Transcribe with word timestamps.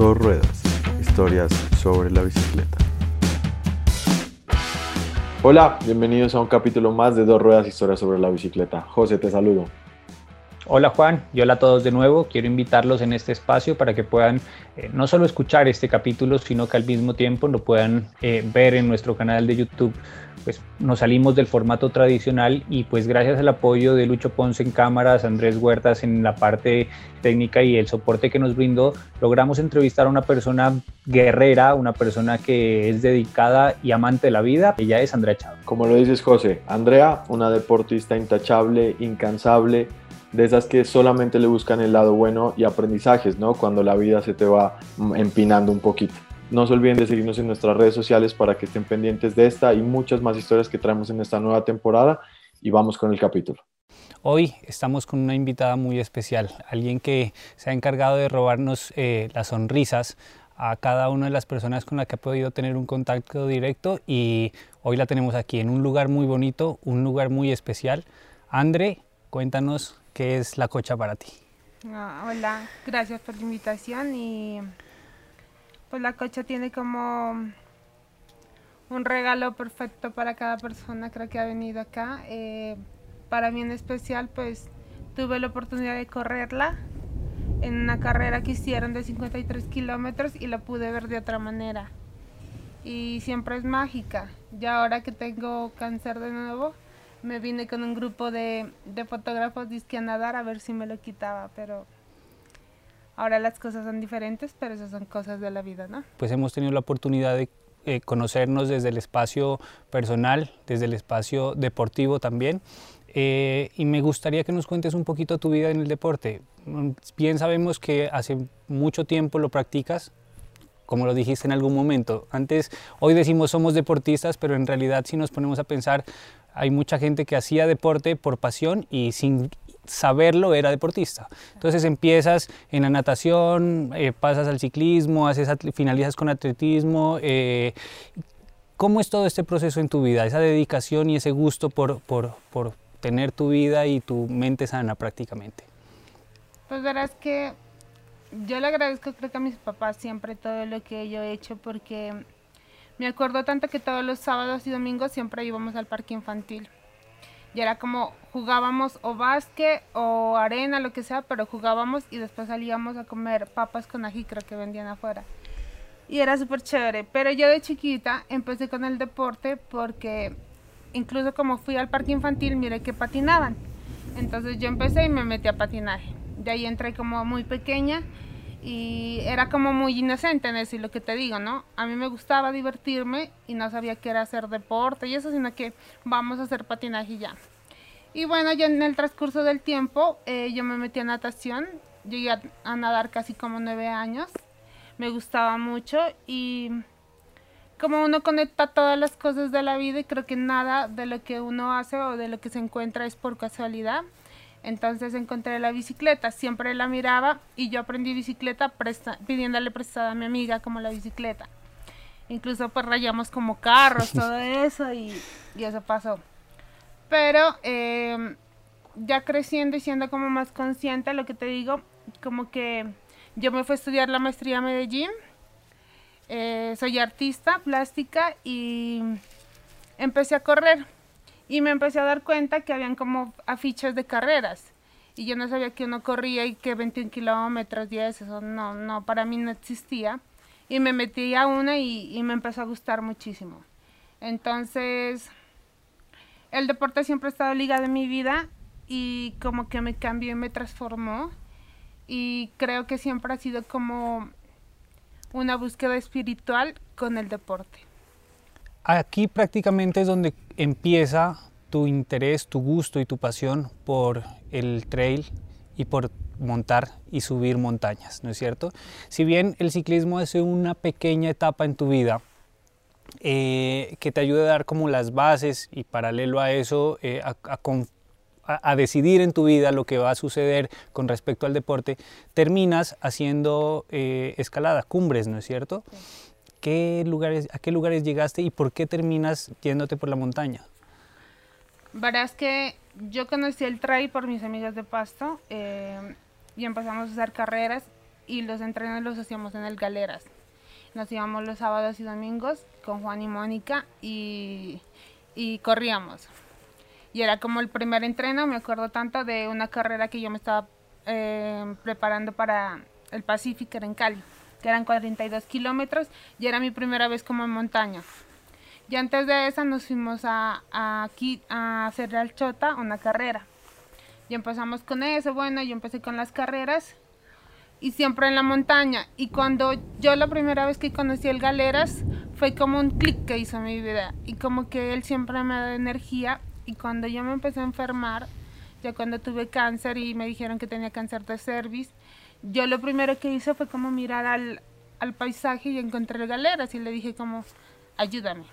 Dos 0.00 0.16
ruedas, 0.16 0.62
historias 0.98 1.52
sobre 1.78 2.10
la 2.10 2.22
bicicleta. 2.22 2.78
Hola, 5.42 5.78
bienvenidos 5.84 6.34
a 6.34 6.40
un 6.40 6.46
capítulo 6.46 6.90
más 6.90 7.16
de 7.16 7.26
Dos 7.26 7.42
ruedas, 7.42 7.66
historias 7.66 8.00
sobre 8.00 8.18
la 8.18 8.30
bicicleta. 8.30 8.80
José, 8.80 9.18
te 9.18 9.30
saludo. 9.30 9.66
Hola 10.72 10.90
Juan 10.90 11.24
y 11.34 11.40
hola 11.40 11.54
a 11.54 11.58
todos 11.58 11.82
de 11.82 11.90
nuevo. 11.90 12.28
Quiero 12.30 12.46
invitarlos 12.46 13.00
en 13.00 13.12
este 13.12 13.32
espacio 13.32 13.76
para 13.76 13.92
que 13.92 14.04
puedan 14.04 14.40
eh, 14.76 14.88
no 14.92 15.08
solo 15.08 15.26
escuchar 15.26 15.66
este 15.66 15.88
capítulo, 15.88 16.38
sino 16.38 16.68
que 16.68 16.76
al 16.76 16.84
mismo 16.84 17.14
tiempo 17.14 17.48
lo 17.48 17.64
puedan 17.64 18.06
eh, 18.22 18.48
ver 18.54 18.74
en 18.74 18.86
nuestro 18.86 19.16
canal 19.16 19.48
de 19.48 19.56
YouTube. 19.56 19.92
Pues 20.44 20.62
nos 20.78 21.00
salimos 21.00 21.34
del 21.34 21.48
formato 21.48 21.90
tradicional 21.90 22.62
y 22.70 22.84
pues 22.84 23.08
gracias 23.08 23.40
al 23.40 23.48
apoyo 23.48 23.96
de 23.96 24.06
Lucho 24.06 24.30
Ponce 24.30 24.62
en 24.62 24.70
cámaras, 24.70 25.24
Andrés 25.24 25.56
Huertas 25.56 26.04
en 26.04 26.22
la 26.22 26.36
parte 26.36 26.88
técnica 27.20 27.64
y 27.64 27.76
el 27.76 27.88
soporte 27.88 28.30
que 28.30 28.38
nos 28.38 28.54
brindó, 28.54 28.94
logramos 29.20 29.58
entrevistar 29.58 30.06
a 30.06 30.08
una 30.08 30.22
persona 30.22 30.72
guerrera, 31.04 31.74
una 31.74 31.94
persona 31.94 32.38
que 32.38 32.88
es 32.88 33.02
dedicada 33.02 33.74
y 33.82 33.90
amante 33.90 34.28
de 34.28 34.30
la 34.30 34.40
vida. 34.40 34.76
Ella 34.78 35.00
es 35.00 35.14
Andrea 35.14 35.36
Chávez. 35.36 35.64
Como 35.64 35.88
lo 35.88 35.96
dices 35.96 36.22
José, 36.22 36.62
Andrea, 36.68 37.24
una 37.28 37.50
deportista 37.50 38.16
intachable, 38.16 38.94
incansable, 39.00 39.88
de 40.32 40.44
esas 40.44 40.66
que 40.66 40.84
solamente 40.84 41.38
le 41.38 41.46
buscan 41.46 41.80
el 41.80 41.92
lado 41.92 42.14
bueno 42.14 42.54
y 42.56 42.64
aprendizajes, 42.64 43.38
¿no? 43.38 43.54
Cuando 43.54 43.82
la 43.82 43.96
vida 43.96 44.22
se 44.22 44.34
te 44.34 44.44
va 44.44 44.78
empinando 45.16 45.72
un 45.72 45.80
poquito. 45.80 46.14
No 46.50 46.66
se 46.66 46.72
olviden 46.72 46.96
de 46.96 47.06
seguirnos 47.06 47.38
en 47.38 47.46
nuestras 47.46 47.76
redes 47.76 47.94
sociales 47.94 48.34
para 48.34 48.56
que 48.58 48.66
estén 48.66 48.84
pendientes 48.84 49.36
de 49.36 49.46
esta 49.46 49.72
y 49.74 49.82
muchas 49.82 50.20
más 50.20 50.36
historias 50.36 50.68
que 50.68 50.78
traemos 50.78 51.10
en 51.10 51.20
esta 51.20 51.38
nueva 51.38 51.64
temporada 51.64 52.20
y 52.60 52.70
vamos 52.70 52.98
con 52.98 53.12
el 53.12 53.20
capítulo. 53.20 53.62
Hoy 54.22 54.54
estamos 54.64 55.06
con 55.06 55.20
una 55.20 55.34
invitada 55.34 55.76
muy 55.76 55.98
especial, 55.98 56.50
alguien 56.68 57.00
que 57.00 57.32
se 57.56 57.70
ha 57.70 57.72
encargado 57.72 58.16
de 58.16 58.28
robarnos 58.28 58.92
eh, 58.96 59.30
las 59.32 59.48
sonrisas 59.48 60.16
a 60.56 60.76
cada 60.76 61.08
una 61.08 61.26
de 61.26 61.30
las 61.30 61.46
personas 61.46 61.84
con 61.86 61.98
las 61.98 62.06
que 62.06 62.16
ha 62.16 62.20
podido 62.20 62.50
tener 62.50 62.76
un 62.76 62.84
contacto 62.84 63.46
directo 63.46 64.00
y 64.06 64.52
hoy 64.82 64.96
la 64.96 65.06
tenemos 65.06 65.34
aquí 65.34 65.58
en 65.58 65.70
un 65.70 65.82
lugar 65.82 66.08
muy 66.08 66.26
bonito, 66.26 66.78
un 66.84 67.02
lugar 67.02 67.30
muy 67.30 67.50
especial. 67.50 68.04
Andre, 68.50 69.00
cuéntanos 69.30 69.99
¿Qué 70.12 70.38
es 70.38 70.58
la 70.58 70.68
cocha 70.68 70.96
para 70.96 71.16
ti? 71.16 71.32
Ah, 71.86 72.24
hola, 72.26 72.68
gracias 72.86 73.20
por 73.20 73.36
la 73.36 73.42
invitación 73.42 74.14
y 74.14 74.60
pues 75.88 76.02
la 76.02 76.12
cocha 76.14 76.44
tiene 76.44 76.70
como 76.70 77.50
un 78.90 79.04
regalo 79.04 79.54
perfecto 79.54 80.10
para 80.10 80.34
cada 80.34 80.56
persona 80.58 81.10
creo 81.10 81.28
que 81.28 81.38
ha 81.38 81.44
venido 81.44 81.80
acá. 81.80 82.22
Eh, 82.26 82.76
para 83.28 83.50
mí 83.50 83.62
en 83.62 83.70
especial 83.70 84.28
pues 84.28 84.68
tuve 85.14 85.38
la 85.38 85.46
oportunidad 85.46 85.94
de 85.94 86.06
correrla 86.06 86.76
en 87.62 87.80
una 87.80 88.00
carrera 88.00 88.42
que 88.42 88.52
hicieron 88.52 88.92
de 88.92 89.04
53 89.04 89.64
kilómetros 89.66 90.34
y 90.34 90.48
la 90.48 90.58
pude 90.58 90.90
ver 90.90 91.08
de 91.08 91.18
otra 91.18 91.38
manera. 91.38 91.90
Y 92.84 93.20
siempre 93.20 93.56
es 93.56 93.64
mágica. 93.64 94.28
Ya 94.58 94.80
ahora 94.80 95.02
que 95.02 95.12
tengo 95.12 95.70
cáncer 95.78 96.18
de 96.18 96.30
nuevo, 96.30 96.74
me 97.22 97.38
vine 97.38 97.66
con 97.66 97.82
un 97.82 97.94
grupo 97.94 98.30
de, 98.30 98.70
de 98.84 99.04
fotógrafos 99.04 99.68
disque 99.68 99.98
a 99.98 100.00
nadar 100.00 100.36
a 100.36 100.42
ver 100.42 100.60
si 100.60 100.72
me 100.72 100.86
lo 100.86 101.00
quitaba, 101.00 101.50
pero 101.54 101.86
ahora 103.16 103.38
las 103.38 103.58
cosas 103.58 103.84
son 103.84 104.00
diferentes, 104.00 104.54
pero 104.58 104.74
esas 104.74 104.90
son 104.90 105.04
cosas 105.04 105.40
de 105.40 105.50
la 105.50 105.62
vida, 105.62 105.86
¿no? 105.88 106.04
Pues 106.16 106.32
hemos 106.32 106.52
tenido 106.52 106.72
la 106.72 106.80
oportunidad 106.80 107.36
de 107.36 107.48
eh, 107.86 108.00
conocernos 108.00 108.68
desde 108.68 108.90
el 108.90 108.98
espacio 108.98 109.58
personal, 109.90 110.52
desde 110.66 110.84
el 110.84 110.92
espacio 110.92 111.54
deportivo 111.54 112.20
también. 112.20 112.60
Eh, 113.08 113.70
y 113.74 113.86
me 113.86 114.02
gustaría 114.02 114.44
que 114.44 114.52
nos 114.52 114.66
cuentes 114.66 114.94
un 114.94 115.04
poquito 115.04 115.38
tu 115.38 115.50
vida 115.50 115.70
en 115.70 115.80
el 115.80 115.88
deporte. 115.88 116.42
Bien 117.16 117.38
sabemos 117.38 117.78
que 117.78 118.08
hace 118.12 118.36
mucho 118.68 119.04
tiempo 119.04 119.38
lo 119.38 119.48
practicas, 119.48 120.12
como 120.84 121.06
lo 121.06 121.14
dijiste 121.14 121.48
en 121.48 121.52
algún 121.52 121.74
momento. 121.74 122.28
Antes, 122.30 122.70
hoy 122.98 123.14
decimos 123.14 123.50
somos 123.50 123.74
deportistas, 123.74 124.36
pero 124.36 124.54
en 124.54 124.66
realidad 124.66 125.04
si 125.06 125.16
nos 125.16 125.30
ponemos 125.30 125.58
a 125.58 125.64
pensar, 125.64 126.04
hay 126.54 126.70
mucha 126.70 126.98
gente 126.98 127.24
que 127.24 127.36
hacía 127.36 127.66
deporte 127.66 128.16
por 128.16 128.38
pasión 128.38 128.86
y 128.90 129.12
sin 129.12 129.50
saberlo 129.86 130.54
era 130.54 130.70
deportista. 130.70 131.28
Entonces 131.54 131.84
empiezas 131.84 132.48
en 132.70 132.82
la 132.82 132.90
natación, 132.90 133.92
eh, 133.94 134.12
pasas 134.12 134.46
al 134.48 134.60
ciclismo, 134.60 135.28
haces 135.28 135.48
finalizas 135.74 136.16
con 136.16 136.28
atletismo. 136.28 137.18
Eh, 137.20 137.74
¿Cómo 138.76 139.00
es 139.00 139.10
todo 139.10 139.26
este 139.26 139.44
proceso 139.44 139.80
en 139.80 139.88
tu 139.88 140.02
vida? 140.02 140.24
Esa 140.24 140.38
dedicación 140.38 141.10
y 141.10 141.16
ese 141.16 141.32
gusto 141.32 141.68
por, 141.68 142.00
por, 142.00 142.34
por 142.50 142.72
tener 143.00 143.32
tu 143.32 143.50
vida 143.50 143.86
y 143.86 144.00
tu 144.00 144.26
mente 144.28 144.66
sana 144.66 144.94
prácticamente. 144.94 145.64
Pues 146.68 146.82
verás 146.82 147.10
que 147.20 147.52
yo 148.46 148.60
le 148.60 148.66
agradezco 148.68 149.12
creo 149.12 149.30
que 149.30 149.36
a 149.38 149.40
mis 149.40 149.56
papás 149.56 149.96
siempre 149.96 150.36
todo 150.36 150.64
lo 150.66 150.82
que 150.82 151.08
yo 151.10 151.20
he 151.20 151.32
hecho 151.32 151.56
porque 151.56 152.12
me 153.00 153.06
acuerdo 153.06 153.44
tanto 153.44 153.68
que 153.68 153.80
todos 153.80 154.04
los 154.04 154.18
sábados 154.18 154.66
y 154.66 154.70
domingos 154.70 155.10
siempre 155.10 155.42
íbamos 155.46 155.74
al 155.74 155.86
parque 155.86 156.12
infantil. 156.12 156.68
Y 157.54 157.62
era 157.62 157.78
como 157.78 158.12
jugábamos 158.30 158.98
o 159.00 159.14
básquet 159.14 159.82
o 159.94 160.36
arena, 160.36 160.80
lo 160.80 160.92
que 160.92 161.02
sea, 161.02 161.22
pero 161.22 161.46
jugábamos 161.46 162.04
y 162.10 162.18
después 162.18 162.48
salíamos 162.48 162.98
a 162.98 163.04
comer 163.04 163.46
papas 163.46 163.86
con 163.86 164.04
ají, 164.04 164.24
creo 164.24 164.42
que 164.46 164.54
vendían 164.54 164.86
afuera. 164.86 165.24
Y 166.10 166.18
era 166.18 166.36
súper 166.36 166.60
chévere. 166.60 167.04
Pero 167.04 167.30
yo 167.30 167.48
de 167.48 167.62
chiquita 167.62 168.26
empecé 168.28 168.68
con 168.68 168.84
el 168.84 168.98
deporte 168.98 169.56
porque 169.56 170.36
incluso 170.92 171.32
como 171.32 171.56
fui 171.56 171.76
al 171.76 171.88
parque 171.88 172.12
infantil, 172.12 172.56
miré 172.56 172.80
que 172.80 172.92
patinaban. 172.92 173.56
Entonces 174.18 174.58
yo 174.58 174.68
empecé 174.68 175.06
y 175.06 175.08
me 175.08 175.24
metí 175.24 175.48
a 175.48 175.56
patinaje. 175.56 176.12
De 176.36 176.50
ahí 176.50 176.66
entré 176.66 176.92
como 176.92 177.24
muy 177.24 177.44
pequeña 177.44 178.02
y 178.62 179.20
era 179.24 179.48
como 179.48 179.72
muy 179.72 179.98
inocente 179.98 180.48
en 180.48 180.54
decir 180.54 180.80
lo 180.80 180.90
que 180.90 181.00
te 181.00 181.14
digo, 181.14 181.38
¿no? 181.38 181.64
A 181.76 181.86
mí 181.86 181.96
me 181.96 182.08
gustaba 182.08 182.52
divertirme 182.52 183.30
y 183.46 183.54
no 183.54 183.70
sabía 183.70 183.96
qué 183.96 184.10
era 184.10 184.20
hacer 184.20 184.48
deporte 184.48 185.06
y 185.06 185.14
eso, 185.14 185.30
sino 185.30 185.54
que 185.54 185.72
vamos 186.04 186.38
a 186.38 186.42
hacer 186.42 186.64
patinaje 186.64 187.18
ya. 187.18 187.34
Y 188.12 188.24
bueno, 188.26 188.52
ya 188.52 188.66
en 188.66 188.82
el 188.82 188.96
transcurso 188.96 189.44
del 189.44 189.60
tiempo 189.60 190.18
eh, 190.26 190.52
yo 190.52 190.64
me 190.64 190.76
metí 190.76 191.00
a 191.00 191.04
natación, 191.04 191.68
llegué 192.08 192.32
a, 192.32 192.42
a, 192.64 192.76
nadar 192.76 193.10
casi 193.10 193.34
como 193.34 193.60
nueve 193.60 193.88
años, 193.88 194.30
me 194.98 195.08
gustaba 195.08 195.56
mucho 195.56 195.98
y 196.26 196.70
como 197.80 198.04
uno 198.04 198.22
conecta 198.22 198.66
todas 198.66 198.98
las 198.98 199.16
cosas 199.16 199.52
de 199.52 199.62
la 199.62 199.78
vida 199.78 200.00
y 200.00 200.04
creo 200.04 200.26
que 200.26 200.36
nada 200.36 200.86
de 200.86 201.06
lo 201.06 201.22
que 201.24 201.40
uno 201.40 201.72
hace 201.72 201.96
o 201.96 202.18
de 202.18 202.28
lo 202.28 202.40
que 202.40 202.50
se 202.50 202.58
encuentra 202.58 203.06
es 203.06 203.16
por 203.16 203.38
casualidad. 203.38 204.02
Entonces 204.62 205.14
encontré 205.14 205.58
la 205.58 205.72
bicicleta, 205.72 206.30
siempre 206.30 206.74
la 206.74 206.86
miraba 206.86 207.40
y 207.56 207.70
yo 207.70 207.80
aprendí 207.80 208.12
bicicleta 208.12 208.72
pidiéndole 209.26 209.70
prestada 209.70 210.10
a 210.10 210.14
mi 210.14 210.26
amiga 210.26 210.60
como 210.60 210.80
la 210.80 210.90
bicicleta. 210.90 211.48
Incluso 212.28 212.68
pues 212.68 212.84
rayamos 212.84 213.30
como 213.30 213.58
carros, 213.58 214.12
todo 214.12 214.38
eso 214.38 214.92
y, 214.92 215.14
eso 215.56 215.80
pasó. 215.80 216.20
Pero 217.08 217.56
em, 217.62 218.36
ya 218.96 219.22
creciendo 219.22 219.76
y 219.76 219.80
siendo 219.80 220.10
como 220.10 220.28
más 220.28 220.52
consciente, 220.52 221.14
lo 221.14 221.24
que 221.24 221.34
te 221.34 221.46
digo, 221.46 221.80
como 222.22 222.50
que 222.50 222.86
yo 223.36 223.50
me 223.52 223.64
fui 223.64 223.72
a 223.72 223.76
estudiar 223.76 224.08
la 224.08 224.18
maestría 224.18 224.58
a 224.58 224.60
Medellín, 224.60 225.10
eh, 226.28 226.76
soy 226.78 226.98
artista 226.98 227.60
plástica 227.64 228.36
y 228.44 229.02
empecé 229.98 230.34
a 230.34 230.40
correr 230.40 230.86
y 231.50 231.62
me 231.62 231.70
empecé 231.70 231.98
a 231.98 232.04
dar 232.04 232.22
cuenta 232.22 232.60
que 232.60 232.72
habían 232.72 232.94
como 232.94 233.34
afiches 233.44 233.96
de 233.96 234.04
carreras. 234.04 234.72
Y 235.16 235.26
yo 235.26 235.34
no 235.34 235.48
sabía 235.48 235.74
que 235.74 235.84
uno 235.84 236.00
corría 236.00 236.46
y 236.46 236.54
que 236.54 236.76
21 236.76 237.10
kilómetros, 237.10 237.90
10, 237.90 238.22
eso 238.22 238.40
no, 238.40 238.74
no, 238.74 239.04
para 239.04 239.24
mí 239.24 239.36
no 239.36 239.50
existía. 239.50 240.20
Y 240.68 240.78
me 240.78 240.92
metí 240.92 241.34
a 241.34 241.48
una 241.48 241.76
y, 241.76 242.22
me 242.22 242.34
empezó 242.34 242.62
a 242.62 242.66
gustar 242.66 243.02
muchísimo. 243.02 243.64
Entonces, 244.20 245.28
el 246.52 246.68
deporte 246.68 247.02
siempre 247.02 247.26
ha 247.26 247.32
estado 247.32 247.52
ligado 247.54 247.82
en 247.82 247.94
mi 247.94 248.06
vida 248.06 248.46
y 248.86 249.34
como 249.42 249.68
que 249.68 249.80
me 249.80 249.94
cambió 249.94 250.30
y 250.30 250.36
me 250.36 250.50
transformó. 250.50 251.32
Y 252.06 252.52
creo 252.58 252.86
que 252.86 252.96
siempre 252.96 253.34
ha 253.34 253.38
sido 253.38 253.64
como 253.64 254.30
una 255.32 255.56
búsqueda 255.56 255.96
espiritual 255.96 256.74
con 256.94 257.18
el 257.18 257.28
deporte. 257.28 257.89
Aquí 258.98 259.28
prácticamente 259.28 260.00
es 260.00 260.08
donde 260.08 260.34
empieza 260.56 261.38
tu 261.70 261.86
interés, 261.86 262.48
tu 262.48 262.60
gusto 262.60 262.98
y 262.98 263.06
tu 263.06 263.18
pasión 263.18 263.70
por 263.84 264.24
el 264.50 264.84
trail 264.88 265.26
y 265.76 265.84
por 265.84 266.10
montar 266.40 266.88
y 267.08 267.20
subir 267.20 267.56
montañas, 267.56 268.24
¿no 268.24 268.30
es 268.30 268.38
cierto? 268.38 268.72
Si 269.08 269.22
bien 269.22 269.54
el 269.60 269.70
ciclismo 269.70 270.20
es 270.20 270.34
una 270.34 270.74
pequeña 270.74 271.30
etapa 271.30 271.64
en 271.66 271.76
tu 271.76 271.88
vida 271.88 272.20
eh, 273.20 273.94
que 274.00 274.10
te 274.10 274.22
ayuda 274.22 274.42
a 274.42 274.46
dar 274.46 274.64
como 274.64 274.88
las 274.88 275.12
bases 275.12 275.68
y 275.70 275.84
paralelo 275.84 276.40
a 276.40 276.50
eso 276.50 276.98
eh, 277.00 277.22
a, 277.22 278.74
decidir 278.74 279.20
en 279.20 279.32
tu 279.32 279.44
vida 279.44 279.70
lo 279.70 279.84
que 279.84 279.98
va 279.98 280.10
a 280.10 280.16
suceder 280.16 280.68
con 280.92 281.06
respecto 281.06 281.46
al 281.46 281.54
deporte, 281.54 281.96
terminas 282.34 282.96
haciendo 283.00 283.86
eh, 283.90 284.34
escalada, 284.38 284.82
cumbres, 284.82 285.28
¿no 285.28 285.38
es 285.38 285.44
cierto? 285.44 285.84
¿Qué 286.60 287.04
lugares, 287.06 287.48
¿A 287.52 287.58
qué 287.58 287.72
lugares 287.72 288.04
llegaste 288.04 288.42
y 288.42 288.50
por 288.50 288.72
qué 288.72 288.86
terminas 288.86 289.52
yéndote 289.62 289.96
por 289.96 290.08
la 290.08 290.16
montaña? 290.16 290.62
Verás 291.92 292.32
que 292.32 292.76
yo 293.08 293.26
conocí 293.26 293.64
el 293.64 293.80
trail 293.80 294.10
por 294.10 294.26
mis 294.26 294.42
amigas 294.42 294.74
de 294.74 294.84
Pasto 294.84 295.40
eh, 295.48 296.14
y 296.56 296.64
empezamos 296.64 297.08
a 297.08 297.12
hacer 297.12 297.32
carreras 297.32 297.84
y 298.26 298.42
los 298.42 298.60
entrenos 298.60 299.02
los 299.02 299.18
hacíamos 299.18 299.54
en 299.54 299.64
el 299.64 299.76
Galeras. 299.76 300.24
Nos 300.94 301.10
íbamos 301.10 301.46
los 301.46 301.58
sábados 301.58 301.98
y 301.98 302.02
domingos 302.02 302.64
con 302.84 303.02
Juan 303.02 303.22
y 303.22 303.28
Mónica 303.28 303.86
y, 304.02 304.82
y 305.34 305.58
corríamos. 305.60 306.28
Y 307.12 307.22
era 307.22 307.40
como 307.40 307.60
el 307.60 307.68
primer 307.68 308.04
entreno, 308.04 308.46
me 308.46 308.56
acuerdo 308.56 308.88
tanto 308.90 309.24
de 309.24 309.48
una 309.48 309.68
carrera 309.68 310.08
que 310.08 310.20
yo 310.20 310.30
me 310.30 310.36
estaba 310.36 310.68
eh, 311.06 311.74
preparando 311.82 312.32
para 312.32 312.84
el 313.10 313.22
Pacífico, 313.22 313.78
en 313.78 313.94
Cali, 313.94 314.22
que 314.60 314.68
eran 314.68 314.84
42 314.84 315.44
kilómetros 315.46 316.08
y 316.38 316.46
era 316.46 316.60
mi 316.60 316.70
primera 316.70 317.08
vez 317.08 317.22
como 317.22 317.44
en 317.44 317.50
montaña. 317.50 318.02
Y 318.88 318.96
antes 318.96 319.26
de 319.26 319.46
esa 319.46 319.64
nos 319.64 319.86
fuimos 319.86 320.22
a, 320.24 320.62
aquí 320.72 321.42
a 321.48 321.86
hacer 321.86 322.14
al 322.16 322.34
Chota 322.34 322.74
una 322.74 322.98
carrera. 322.98 323.46
Y 324.28 324.34
empezamos 324.34 324.82
con 324.82 325.02
eso, 325.02 325.34
bueno, 325.34 325.62
yo 325.62 325.72
empecé 325.72 326.00
con 326.00 326.16
las 326.16 326.32
carreras 326.32 326.96
y 327.80 327.92
siempre 327.92 328.28
en 328.28 328.34
la 328.34 328.42
montaña. 328.42 329.06
Y 329.16 329.28
cuando 329.28 329.72
yo 330.00 330.14
la 330.16 330.28
primera 330.28 330.66
vez 330.66 330.78
que 330.78 330.92
conocí 330.92 331.28
el 331.28 331.38
Galeras 331.38 332.04
fue 332.34 332.54
como 332.54 332.78
un 332.78 332.90
clic 332.90 333.24
que 333.24 333.38
hizo 333.38 333.58
mi 333.60 333.80
vida. 333.80 334.14
Y 334.24 334.34
como 334.34 334.68
que 334.68 334.92
él 334.92 335.02
siempre 335.02 335.42
me 335.42 335.54
da 335.54 335.74
energía. 335.74 336.40
Y 336.66 336.74
cuando 336.74 337.06
yo 337.06 337.22
me 337.24 337.32
empecé 337.32 337.60
a 337.60 337.64
enfermar, 337.64 338.26
ya 338.82 338.92
cuando 338.92 339.18
tuve 339.18 339.48
cáncer 339.48 339.98
y 339.98 340.14
me 340.14 340.26
dijeron 340.26 340.58
que 340.58 340.66
tenía 340.66 340.90
cáncer 340.90 341.24
de 341.24 341.38
cervix, 341.38 341.90
yo 342.42 342.66
lo 342.66 342.80
primero 342.80 343.18
que 343.18 343.32
hice 343.32 343.54
fue 343.54 343.66
como 343.66 343.90
mirar 343.90 344.26
al, 344.26 344.62
al 344.98 345.14
paisaje 345.14 345.70
y 345.70 345.78
encontré 345.78 346.26
Galeras 346.26 346.74
y 346.74 346.78
le 346.78 346.90
dije 346.90 347.14
como, 347.14 347.44
ayúdame. 347.96 348.44